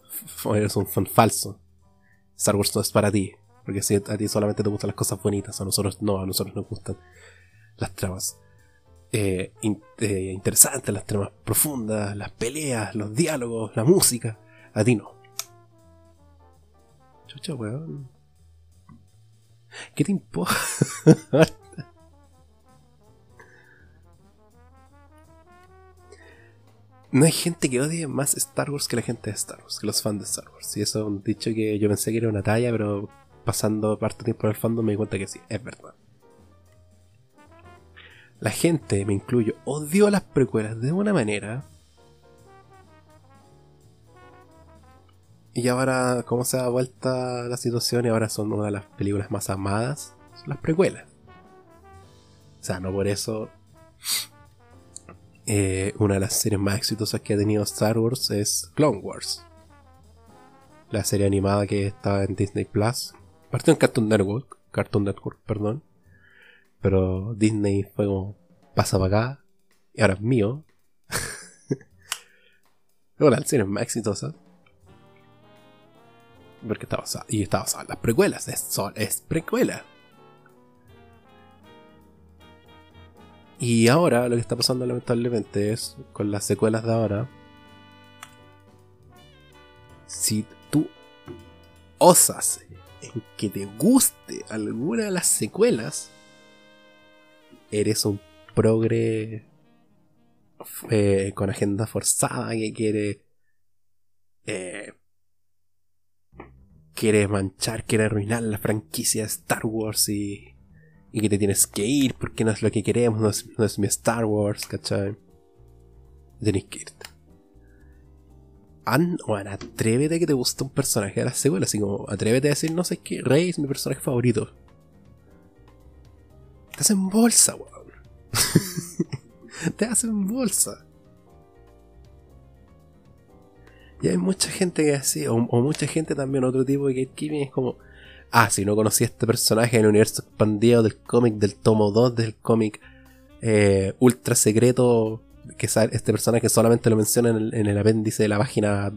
[0.54, 1.58] eres un fan falso.
[2.36, 3.32] Star Wars no es para ti.
[3.64, 6.54] Porque si a ti solamente te gustan las cosas bonitas, a nosotros no, a nosotros
[6.54, 6.98] nos gustan
[7.78, 8.38] las tramas
[9.10, 14.38] eh, eh, interesantes, las tramas profundas, las peleas, los diálogos, la música.
[14.74, 15.14] A ti no.
[17.26, 18.17] Chucha, weón.
[19.94, 20.54] ¿Qué te importa?
[27.10, 29.86] no hay gente que odie más Star Wars que la gente de Star Wars, que
[29.86, 30.76] los fans de Star Wars.
[30.76, 33.08] Y eso es un dicho que yo pensé que era una talla, pero
[33.44, 35.94] pasando parte tiempo en el fandom me di cuenta que sí, es verdad.
[38.40, 41.64] la gente, me incluyo, odió las precuelas de una manera.
[45.58, 48.06] Y ahora, ¿cómo se da vuelta la situación?
[48.06, 50.14] Y ahora son una de las películas más amadas.
[50.36, 51.04] Son las precuelas.
[52.60, 53.50] O sea, no por eso.
[55.46, 59.44] Eh, una de las series más exitosas que ha tenido Star Wars es Clone Wars.
[60.92, 63.14] La serie animada que estaba en Disney Plus.
[63.50, 64.58] Partió en Cartoon Network.
[64.70, 65.82] Cartoon Network, perdón.
[66.80, 68.36] Pero Disney fue como,
[68.76, 69.44] pasa para acá,
[69.92, 70.62] y ahora es mío.
[73.18, 74.32] Bueno, la serie es más exitosa.
[76.66, 79.84] Porque está basada, y está basada en las precuelas, es, es precuela.
[83.60, 87.28] Y ahora lo que está pasando lamentablemente es con las secuelas de ahora.
[90.06, 90.88] Si tú
[91.98, 92.60] osas
[93.02, 96.10] en que te guste alguna de las secuelas,
[97.70, 98.20] eres un
[98.54, 99.44] progre
[100.90, 103.22] eh, con agenda forzada que quiere
[104.46, 104.92] eh,
[106.98, 110.56] quiere manchar, quiere arruinar la franquicia de Star Wars y,
[111.12, 113.86] y que te tienes que ir porque no es lo que queremos, no es, mi
[113.86, 115.16] Star Wars, ¿cachai?
[116.42, 117.06] Tienes que irte.
[118.84, 122.50] An, bueno, atrévete que te guste un personaje de la secuela, así como atrévete a
[122.50, 124.52] decir, no sé qué, Rey es mi personaje favorito.
[126.72, 127.92] Estás en bolsa, weón.
[129.76, 130.84] te hacen bolsa.
[134.00, 137.50] Y hay mucha gente que así, o, mucha gente también, otro tipo de gatekeeping es
[137.50, 137.76] como,
[138.30, 141.90] ah, si no conocí a este personaje en el universo expandido del cómic del tomo
[141.90, 142.80] 2 del cómic
[143.42, 145.22] eh, ultra secreto,
[145.56, 148.92] que este personaje solamente lo menciona en el, apéndice de la página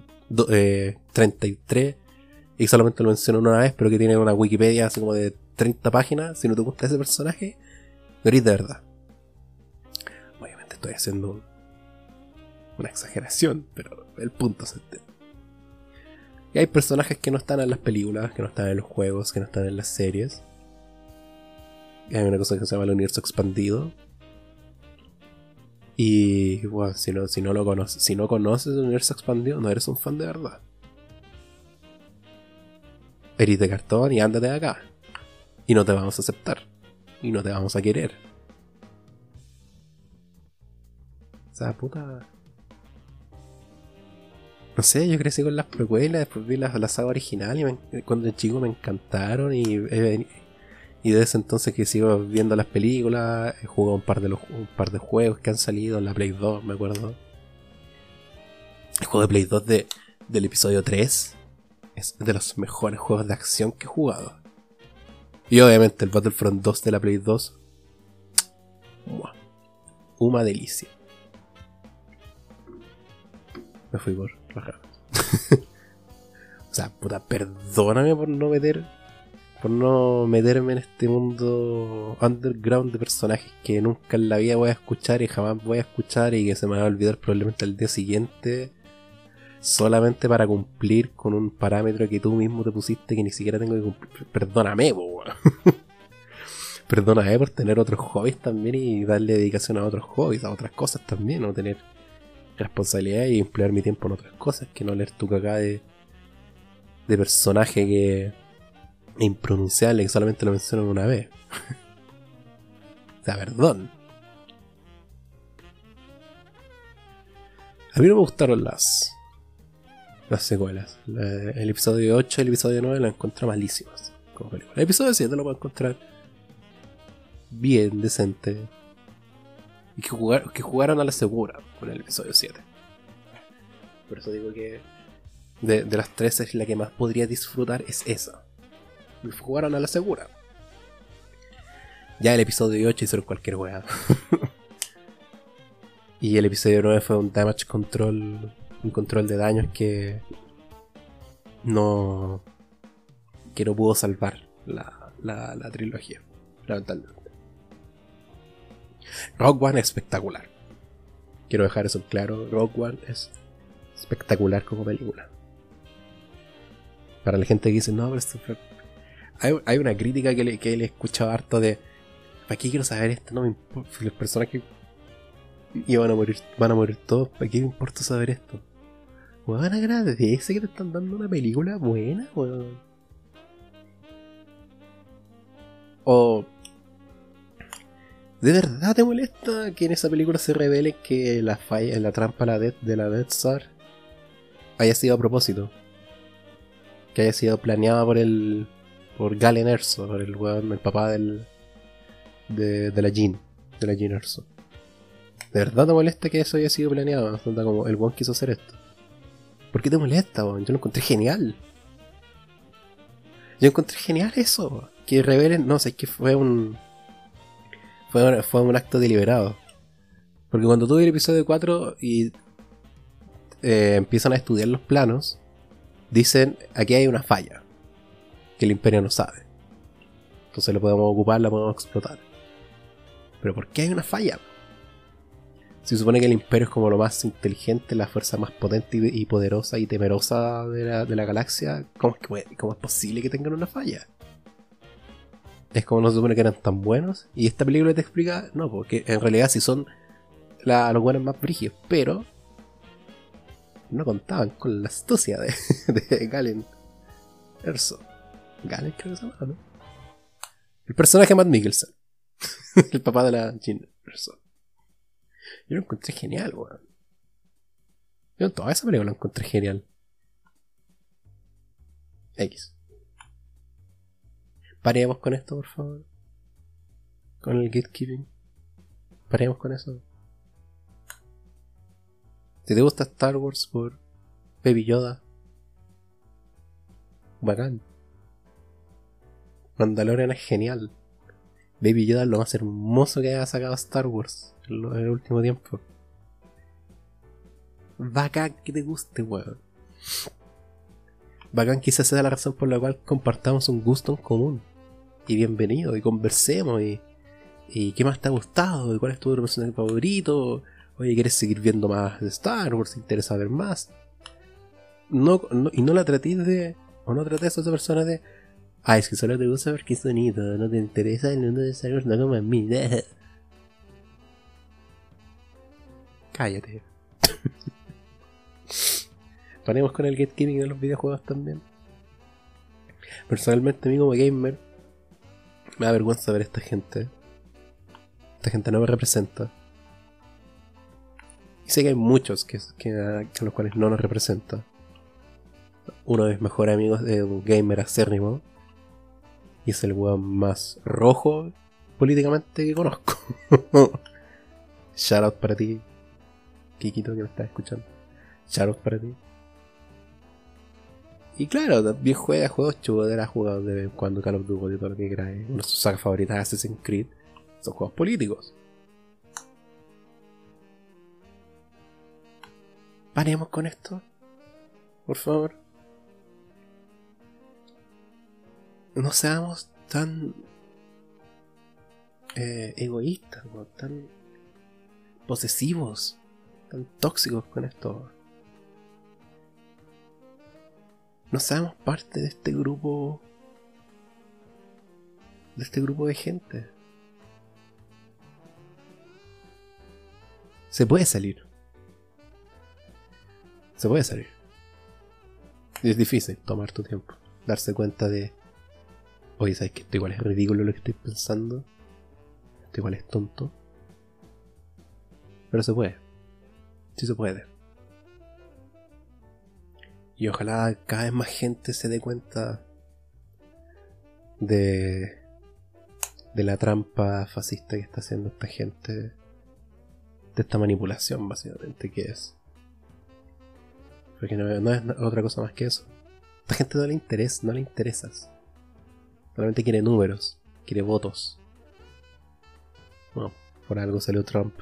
[1.14, 1.98] 33 eh,
[2.58, 5.90] y solamente lo menciona una vez, pero que tiene una Wikipedia así como de 30
[5.90, 7.58] páginas, si no te gusta ese personaje,
[8.24, 8.82] no de verdad.
[10.82, 11.44] Estoy haciendo
[12.80, 14.80] una exageración, pero el punto se.
[16.54, 19.32] Y hay personajes que no están en las películas, que no están en los juegos,
[19.32, 20.44] que no están en las series.
[22.10, 23.92] Y hay una cosa que se llama el universo expandido.
[25.96, 29.70] Y bueno, si no, si no lo conoces, si no conoces el universo expandido, no
[29.70, 30.60] eres un fan de verdad.
[33.38, 34.82] Eres de cartón y ándate de acá.
[35.68, 36.64] Y no te vamos a aceptar.
[37.22, 38.12] Y no te vamos a querer.
[41.78, 42.28] puta.
[44.76, 48.28] No sé, yo crecí con las precuelas, después vi la, la saga original y cuando
[48.28, 49.64] el chico me encantaron y,
[51.04, 54.68] y desde entonces que sigo viendo las películas, he jugado un par de los, un
[54.68, 57.16] par de juegos que han salido en la Play 2, me acuerdo.
[59.00, 59.88] El juego de Play 2 de,
[60.28, 61.36] del episodio 3
[61.96, 64.38] es de los mejores juegos de acción que he jugado.
[65.50, 67.58] Y obviamente el Battlefront 2 de la Play 2.
[70.20, 70.88] Una delicia.
[73.92, 74.41] Me fui por.
[76.72, 78.86] o sea, puta, perdóname por no meter.
[79.62, 84.70] Por no meterme en este mundo underground de personajes que nunca en la vida voy
[84.70, 87.66] a escuchar y jamás voy a escuchar y que se me va a olvidar probablemente
[87.66, 88.72] al día siguiente.
[89.60, 93.76] Solamente para cumplir con un parámetro que tú mismo te pusiste que ni siquiera tengo
[93.76, 94.26] que cumplir.
[94.32, 95.24] Perdóname, po,
[96.88, 101.06] Perdóname por tener otros hobbies también y darle dedicación a otros hobbies, a otras cosas
[101.06, 101.78] también, no tener
[102.64, 105.82] responsabilidad y emplear mi tiempo en otras cosas que no leer tu cagada de,
[107.08, 108.34] de personaje que
[109.20, 111.30] impronunciable que solamente lo mencionan una vez.
[113.22, 113.92] o sea, perdón.
[117.94, 119.14] A mí no me gustaron las
[120.32, 120.98] las secuelas.
[121.08, 125.44] el episodio 8 y el episodio 9 lo encontré malísimos como El episodio 7 lo
[125.44, 125.98] puedo encontrar
[127.50, 128.58] bien, decente
[129.98, 132.60] y que, jugar, que jugaron a la segura con el episodio 7.
[134.08, 134.82] Por eso digo que
[135.62, 138.44] de, las tres es la que más podría disfrutar es esa.
[139.24, 140.28] Y jugaron a la segura.
[142.20, 143.84] Ya el episodio 8 hicieron cualquier weá.
[146.20, 148.54] y el episodio 9 fue un damage control.
[148.84, 150.22] Un control de daños que.
[151.64, 152.44] No.
[153.54, 156.22] que no pudo salvar la, la, la trilogía.
[156.66, 157.21] Lamentablemente.
[159.38, 160.50] Rock One es espectacular.
[161.50, 162.48] Quiero dejar eso claro.
[162.50, 163.32] Rock One es
[163.96, 165.30] espectacular como película.
[167.24, 168.40] Para la gente que dice, no, pero esto
[169.66, 171.80] hay, una crítica que le, que le he escuchado harto de.
[172.48, 173.34] ¿Para qué quiero saber esto?
[173.34, 174.46] No me importa.
[174.46, 174.62] Que.
[175.88, 177.30] Y van a morir, van a morir todos.
[177.30, 178.62] ¿Para qué me importa saber esto?
[179.48, 182.28] Weón, agradece que te están dando una película buena.
[186.04, 186.46] O
[188.42, 192.58] ¿De verdad te molesta que en esa película se revele que la falla, la trampa
[192.58, 193.70] de la Death Star
[194.80, 195.70] haya sido a propósito?
[197.14, 198.68] Que haya sido planeada por el.
[199.16, 201.46] por Galen Erso, por el weón, el papá del.
[202.50, 203.40] de, de la Jean,
[203.80, 204.44] de la Jean Erso.
[205.54, 207.38] ¿De verdad te molesta que eso haya sido planeado?
[207.44, 208.74] Como el weón quiso hacer esto.
[209.72, 210.66] ¿Por qué te molesta, weón?
[210.66, 211.56] Yo lo encontré genial.
[213.60, 214.90] Yo encontré genial eso.
[215.06, 216.76] Que revelen, no sé, que fue un
[218.12, 219.56] fue, un acto deliberado.
[220.50, 222.34] Porque cuando tuve el episodio 4 y
[223.62, 225.40] eh, empiezan a estudiar los planos,
[226.10, 227.64] dicen, aquí hay una falla,
[228.60, 229.46] que el imperio no sabe.
[230.48, 232.20] Entonces lo podemos ocupar, la podemos explotar.
[233.42, 234.40] Pero ¿por qué hay una falla?
[235.84, 239.26] Se supone que el imperio es como lo más inteligente, la fuerza más potente y,
[239.26, 241.86] poderosa y temerosa de la, de la galaxia.
[241.98, 244.06] ¿Cómo es, que, ¿Cómo es posible que tengan una falla?
[245.74, 247.28] Es como no se supone que eran tan buenos.
[247.36, 249.88] Y esta película te explica, no, porque en realidad sí son
[250.64, 252.26] los buenos más brígidos, pero
[253.90, 255.54] no contaban con la astucia de,
[256.10, 256.66] de Galen
[257.64, 258.00] Erso.
[258.64, 259.58] Galen creo que se llama, ¿no?
[260.86, 261.90] El personaje Matt Mikkelsen.
[262.92, 264.40] el papá de la Jean Erso.
[265.68, 266.82] Yo lo encontré genial, weón.
[268.38, 269.86] Yo en toda esa película lo encontré genial.
[272.36, 272.74] X.
[274.82, 276.04] Paremos con esto, por favor.
[277.42, 278.26] Con el gatekeeping.
[279.30, 280.02] Paremos con eso.
[282.66, 284.00] Si te gusta Star Wars por
[284.64, 285.22] Baby Yoda,
[287.42, 287.82] bacán.
[289.78, 290.92] Mandalorian es genial.
[291.80, 295.80] Baby Yoda es lo más hermoso que haya sacado Star Wars en, el último tiempo.
[297.98, 299.60] Bacán que te guste, weón.
[301.52, 304.71] Bacán quizás sea la razón por la cual compartamos un gusto en común
[305.28, 307.00] y bienvenido y conversemos y,
[307.70, 310.64] y qué más te ha gustado y cuál es tu personaje favorito.
[310.98, 312.94] Oye, ¿quieres seguir viendo más de Star Wars?
[312.94, 313.90] ¿Te interesa ver más?
[315.10, 315.42] No,
[315.72, 316.76] y no la trates de.
[317.06, 318.22] O no trates a esa persona de.
[318.84, 321.72] Ah, es que solo te gusta ver qué sonido, no te interesa el mundo de
[321.72, 322.68] Star Wars, no como a mí.
[326.34, 326.82] Cállate.
[329.66, 331.62] Ponemos con el gatekeeping de los videojuegos también.
[333.28, 334.58] Personalmente, a mí como gamer,
[335.78, 337.10] me da vergüenza ver a esta gente.
[338.38, 339.52] Esta gente no me representa.
[341.66, 342.58] Y sé que hay muchos que,
[342.92, 344.64] a los cuales no nos representa.
[346.06, 348.42] Uno de mis mejores amigos es un gamer acérrimo.
[349.66, 351.52] Y es el weón más rojo
[352.00, 353.14] políticamente que conozco.
[354.96, 355.80] Shout out para ti,
[356.80, 357.86] Kikito, que me estás escuchando.
[358.50, 359.14] Shout out para ti.
[361.38, 364.96] Y claro, también juega juegos chubos, ha jugado de cuando Call of Duty todo lo
[364.96, 365.30] que quieras.
[365.48, 367.08] Una de sus sagas favoritas Assassin's Creed
[367.62, 368.54] son juegos políticos.
[373.14, 374.02] Paremos con esto.
[375.06, 375.56] Por favor.
[378.96, 380.36] No seamos tan
[382.36, 383.44] eh, egoístas,
[383.78, 384.08] tan
[385.28, 386.18] posesivos,
[386.70, 388.12] tan tóxicos con esto
[391.32, 393.22] no seamos parte de este grupo
[395.56, 396.70] de este grupo de gente.
[400.70, 401.46] Se puede salir.
[403.76, 404.28] Se puede salir.
[405.84, 407.16] Y es difícil tomar tu tiempo.
[407.46, 408.34] Darse cuenta de.
[409.38, 411.66] Oye, ¿sabes que esto igual es ridículo lo que estoy pensando?
[412.64, 413.52] Esto igual es tonto.
[415.50, 415.98] Pero se puede.
[416.96, 417.51] Sí se puede.
[420.22, 422.64] Y ojalá cada vez más gente se dé cuenta
[424.40, 425.18] de,
[426.36, 429.14] de la trampa fascista que está haciendo esta gente, de
[430.36, 432.36] esta manipulación básicamente que es.
[434.20, 435.88] Porque no, es otra cosa más que eso.
[435.88, 438.30] A esta gente no le interesa, no le interesas.
[439.36, 441.40] Solamente quiere números, quiere votos.
[443.16, 443.34] Bueno,
[443.68, 444.54] por algo salió Trump.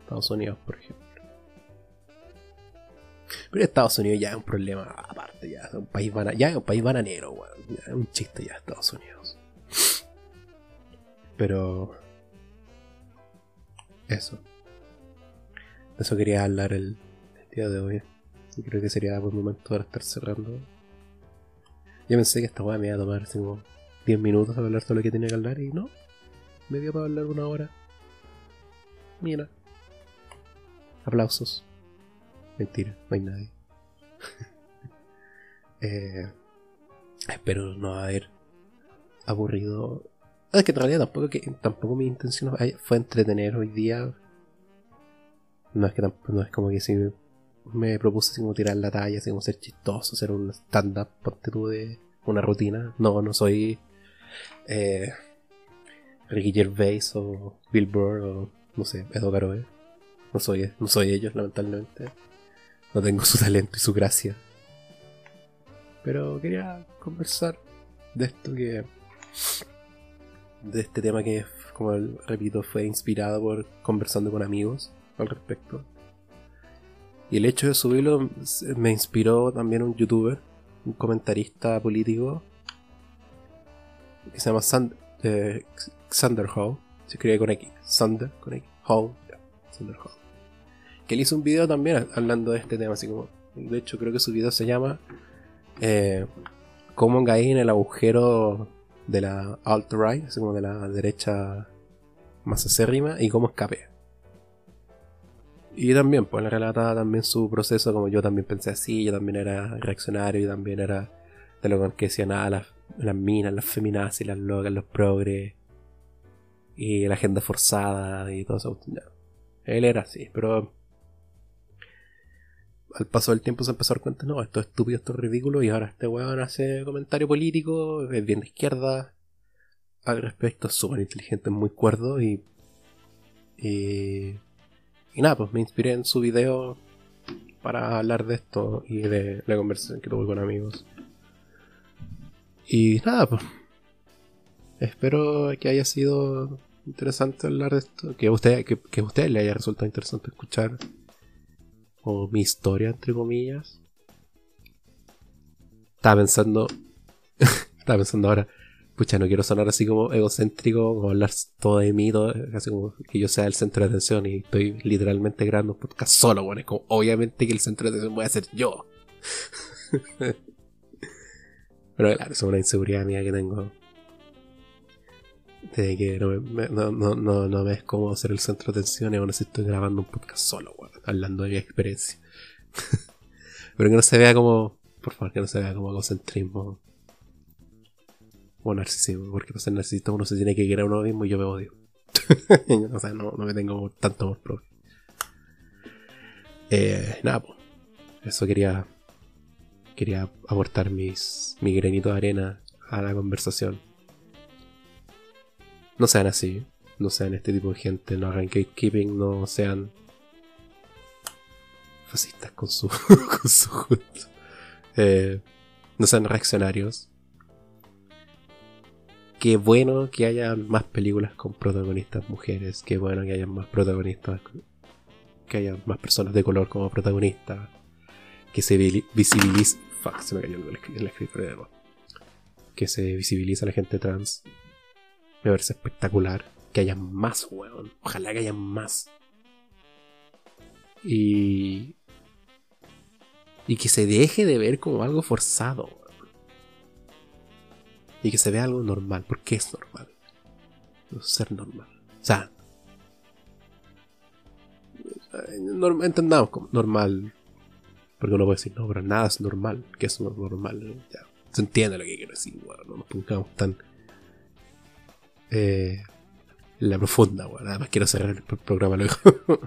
[0.00, 1.05] Estados Unidos, por ejemplo.
[3.50, 6.82] Pero Estados Unidos ya es un problema aparte, ya es un país, ya un país
[6.82, 7.78] bananero, weón.
[7.86, 9.38] es un chiste ya Estados Unidos.
[11.36, 11.94] Pero...
[14.08, 14.38] Eso.
[15.98, 16.96] Eso quería hablar el,
[17.50, 18.02] día de hoy.
[18.56, 20.60] Y creo que sería buen momento para estar cerrando.
[22.08, 23.62] Yo pensé que esta weá me iba a tomar como
[24.06, 25.90] 10 minutos para hablar todo lo que tenía que hablar y no.
[26.68, 27.70] Me dio para hablar una hora.
[29.20, 29.48] Mira.
[31.04, 31.65] Aplausos.
[32.58, 33.50] Mentira, no hay nadie.
[35.80, 36.30] eh,
[37.28, 38.30] espero no haber
[39.26, 40.04] aburrido
[40.52, 44.14] Es que en realidad tampoco, que, tampoco mi intención fue entretener hoy día.
[45.74, 46.96] No es que no es como que si
[47.72, 51.50] me propuse así como tirar la talla, así como ser chistoso, hacer un stand-up, ponte
[51.50, 52.94] tú de una rutina.
[52.98, 53.78] No, no soy
[54.66, 55.12] eh,
[56.28, 59.64] Ricky Gervais o Bill Burr o no sé, Edo Caroe.
[60.32, 62.06] No soy, no soy ellos, lamentablemente.
[62.96, 64.34] No tengo su talento y su gracia.
[66.02, 67.58] Pero quería conversar
[68.14, 68.84] de esto que.
[70.62, 71.44] de este tema que,
[71.74, 71.92] como
[72.26, 75.84] repito, fue inspirado por conversando con amigos al respecto.
[77.30, 78.30] Y el hecho de subirlo
[78.76, 80.38] me inspiró también un youtuber,
[80.86, 82.42] un comentarista político,
[84.32, 85.66] que se llama Sand eh.
[86.08, 87.68] Se escribe con X.
[87.82, 88.66] Sander con X.
[88.84, 89.12] Hall.
[89.70, 90.25] Sander Hall.
[91.06, 93.28] Que él hizo un video también hablando de este tema, así como.
[93.54, 95.00] De hecho, creo que su video se llama
[95.80, 96.26] eh,
[96.94, 98.68] Cómo caí en el agujero
[99.06, 101.68] de la alt-right, así como de la derecha
[102.44, 103.88] más acérrima, y cómo escapé.
[105.74, 109.36] Y también, pues le relata también su proceso, como yo también pensé así, yo también
[109.36, 111.10] era reaccionario y también era
[111.62, 112.66] de lo que decían nada las,
[112.98, 115.54] las minas, las feminazis, las locas, los progres
[116.76, 118.80] y la agenda forzada y todo eso.
[119.64, 120.72] Él era así, pero
[122.94, 125.18] al paso del tiempo se empezó a dar cuenta, no, esto es estúpido, esto es
[125.18, 129.14] ridículo, y ahora este weón hace comentario político, es bien de izquierda,
[130.04, 132.42] al respecto, es súper inteligente, muy cuerdo, y,
[133.58, 134.38] y,
[135.14, 136.78] y nada, pues me inspiré en su video
[137.62, 140.86] para hablar de esto y de la conversación que tuve con amigos.
[142.68, 143.42] Y nada, pues
[144.78, 149.40] espero que haya sido interesante hablar de esto, que a que, que a usted le
[149.40, 150.78] haya resultado interesante escuchar
[152.08, 153.80] o mi historia, entre comillas.
[155.96, 156.68] Estaba pensando,
[157.78, 158.46] estaba pensando ahora,
[158.94, 162.94] pucha, no quiero sonar así como egocéntrico, o hablar todo de mí, todo, así como
[163.10, 166.62] que yo sea el centro de atención y estoy literalmente grabando un podcast solo, bueno,
[166.64, 168.86] como obviamente que el centro de atención voy a ser yo.
[171.96, 173.72] Pero claro, es una inseguridad mía que tengo.
[175.74, 178.80] De que no me, no, no, no, no me es cómodo ser el centro de
[178.80, 182.18] atención y aún así estoy grabando un podcast solo, bueno hablando de mi experiencia.
[183.76, 186.80] Pero que no se vea como, por favor, que no se vea como egocentrismo
[188.62, 191.28] o narcisismo, porque para ser narcisista uno se tiene que querer a uno mismo y
[191.28, 191.72] yo me odio.
[192.92, 194.68] o sea, no, me tengo tanto amor propio.
[196.70, 197.58] Eh, nada, pues.
[198.24, 198.86] Eso quería.
[199.94, 202.60] Quería aportar mis, mi granito de arena
[202.90, 203.80] a la conversación.
[205.98, 206.66] No sean así.
[206.98, 208.16] No sean este tipo de gente.
[208.16, 209.16] No hagan gatekeeping.
[209.16, 209.90] No sean
[212.06, 213.70] fascistas con su, con su
[214.96, 215.40] eh,
[215.98, 217.08] no sean reaccionarios.
[219.38, 222.82] Qué bueno que haya más películas con protagonistas mujeres.
[222.82, 224.40] Qué bueno que haya más protagonistas.
[225.48, 227.68] Que haya más personas de color como protagonistas.
[228.52, 229.78] Que se visibilice.
[230.02, 230.56] Fuck, se me cayó
[230.96, 231.56] el, escritorio de
[232.74, 234.42] Que se visibilice a la gente trans.
[235.46, 236.44] Me espectacular.
[236.72, 237.92] Que haya más, weón.
[238.02, 239.08] Ojalá que haya más.
[241.04, 241.94] Y.
[243.68, 245.88] Y que se deje de ver como algo forzado.
[248.24, 250.08] Y que se vea algo normal, porque es normal.
[251.20, 251.88] ser normal.
[252.20, 252.50] O sea.
[256.02, 257.32] entendamos como normal.
[258.18, 259.84] Porque uno puede decir, no, pero nada es normal.
[259.96, 261.04] Que es normal.
[261.12, 261.20] Ya,
[261.52, 263.76] se entiende lo que quiero decir, bueno, no nos pongamos tan.
[265.50, 266.02] Eh,
[266.80, 267.66] la profunda, bueno.
[267.66, 269.14] Nada más quiero cerrar el programa luego.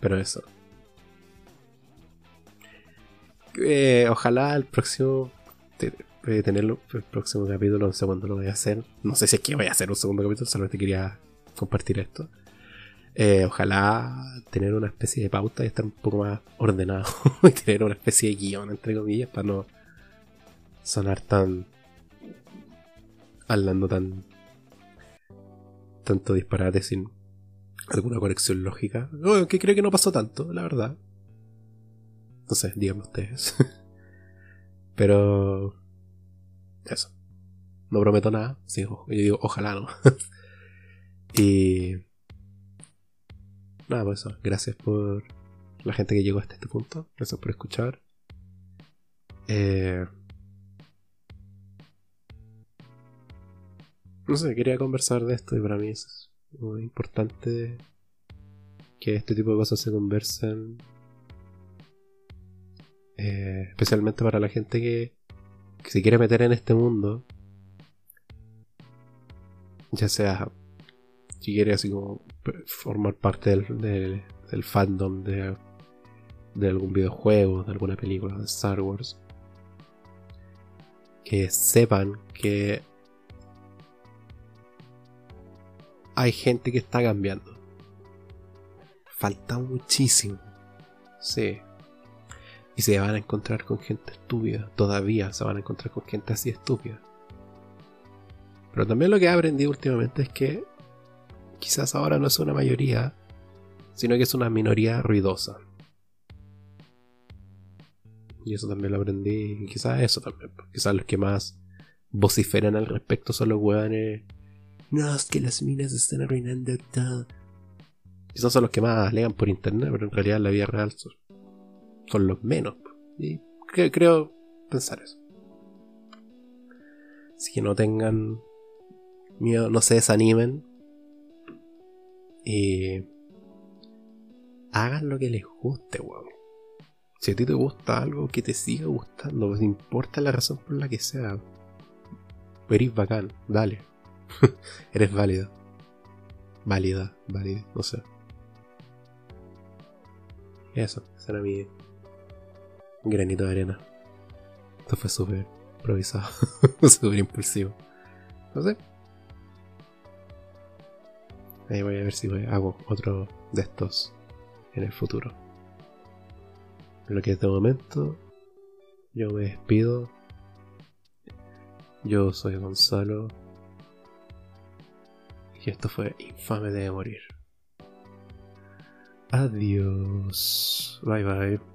[0.00, 0.42] Pero eso.
[3.56, 5.30] Eh, ojalá el próximo.
[6.26, 8.82] Eh, tenerlo, el próximo capítulo, no sé cuándo lo voy a hacer.
[9.02, 11.18] No sé si es que voy a hacer un segundo capítulo, solamente quería
[11.54, 12.28] compartir esto.
[13.14, 17.04] Eh, ojalá tener una especie de pauta y estar un poco más ordenado.
[17.42, 19.66] y tener una especie de guion, entre comillas, para no
[20.82, 21.66] sonar tan.
[23.48, 24.24] Hablando tan.
[26.04, 27.10] tanto disparate sin
[27.88, 29.10] alguna conexión lógica.
[29.48, 30.96] que creo que no pasó tanto, la verdad.
[32.48, 33.56] No sé, díganme ustedes.
[34.94, 35.74] Pero.
[36.84, 37.10] Eso.
[37.90, 38.58] No prometo nada.
[38.68, 39.86] Yo digo, ojalá no.
[41.34, 41.94] y.
[43.88, 44.36] Nada, pues eso.
[44.42, 45.24] Gracias por
[45.84, 47.08] la gente que llegó hasta este punto.
[47.16, 48.00] Gracias por escuchar.
[49.48, 50.06] Eh...
[54.26, 57.76] No sé, quería conversar de esto y para mí es muy importante
[58.98, 60.78] que este tipo de cosas se conversen.
[63.16, 65.14] Eh, especialmente para la gente que,
[65.82, 67.24] que se quiere meter en este mundo.
[69.92, 70.50] Ya sea
[71.40, 72.22] si quiere así como
[72.66, 75.54] formar parte del, del, fandom de,
[76.54, 79.18] de algún videojuego, de alguna película de Star Wars,
[81.22, 82.80] que sepan que
[86.14, 87.54] hay gente que está cambiando.
[89.06, 90.38] Falta muchísimo.
[91.20, 91.58] Sí.
[92.76, 94.70] Y se van a encontrar con gente estúpida.
[94.74, 97.00] Todavía se van a encontrar con gente así estúpida.
[98.72, 100.64] Pero también lo que he aprendido últimamente es que
[101.60, 103.14] quizás ahora no es una mayoría,
[103.94, 105.58] sino que es una minoría ruidosa.
[108.44, 109.64] Y eso también lo aprendí.
[109.66, 110.50] quizás eso también.
[110.54, 110.68] Pues.
[110.72, 111.58] Quizás los que más
[112.10, 114.22] vociferan al respecto son los hueones.
[114.94, 117.26] No, es que las minas están arruinando todo.
[118.32, 120.92] Quizás son los que más lean por internet, pero en realidad en la vida real
[120.92, 122.76] son, los menos.
[123.18, 124.32] Y creo
[124.70, 125.18] pensar eso.
[127.36, 128.40] Así que no tengan
[129.40, 130.64] miedo, no se desanimen.
[132.44, 133.02] Y
[134.70, 136.26] hagan lo que les guste, weón.
[137.18, 140.76] Si a ti te gusta algo, que te siga gustando, pues importa la razón por
[140.76, 141.36] la que sea.
[142.70, 143.93] Eres bacán, dale.
[144.92, 145.50] Eres válido.
[146.64, 148.02] Válida, válida, no sé.
[150.74, 151.66] Eso, ese era mi
[153.04, 153.78] granito de arena.
[154.80, 155.46] Esto fue súper
[155.76, 156.28] improvisado,
[156.88, 157.74] súper impulsivo.
[158.54, 158.76] No sé.
[161.68, 164.12] Ahí voy a ver si hago otro de estos
[164.74, 165.32] en el futuro.
[167.08, 168.16] En lo que es de momento,
[169.12, 170.10] yo me despido.
[172.02, 173.28] Yo soy Gonzalo.
[175.64, 177.22] Y esto fue Infame de morir.
[179.30, 181.00] Adiós.
[181.02, 181.73] Bye bye.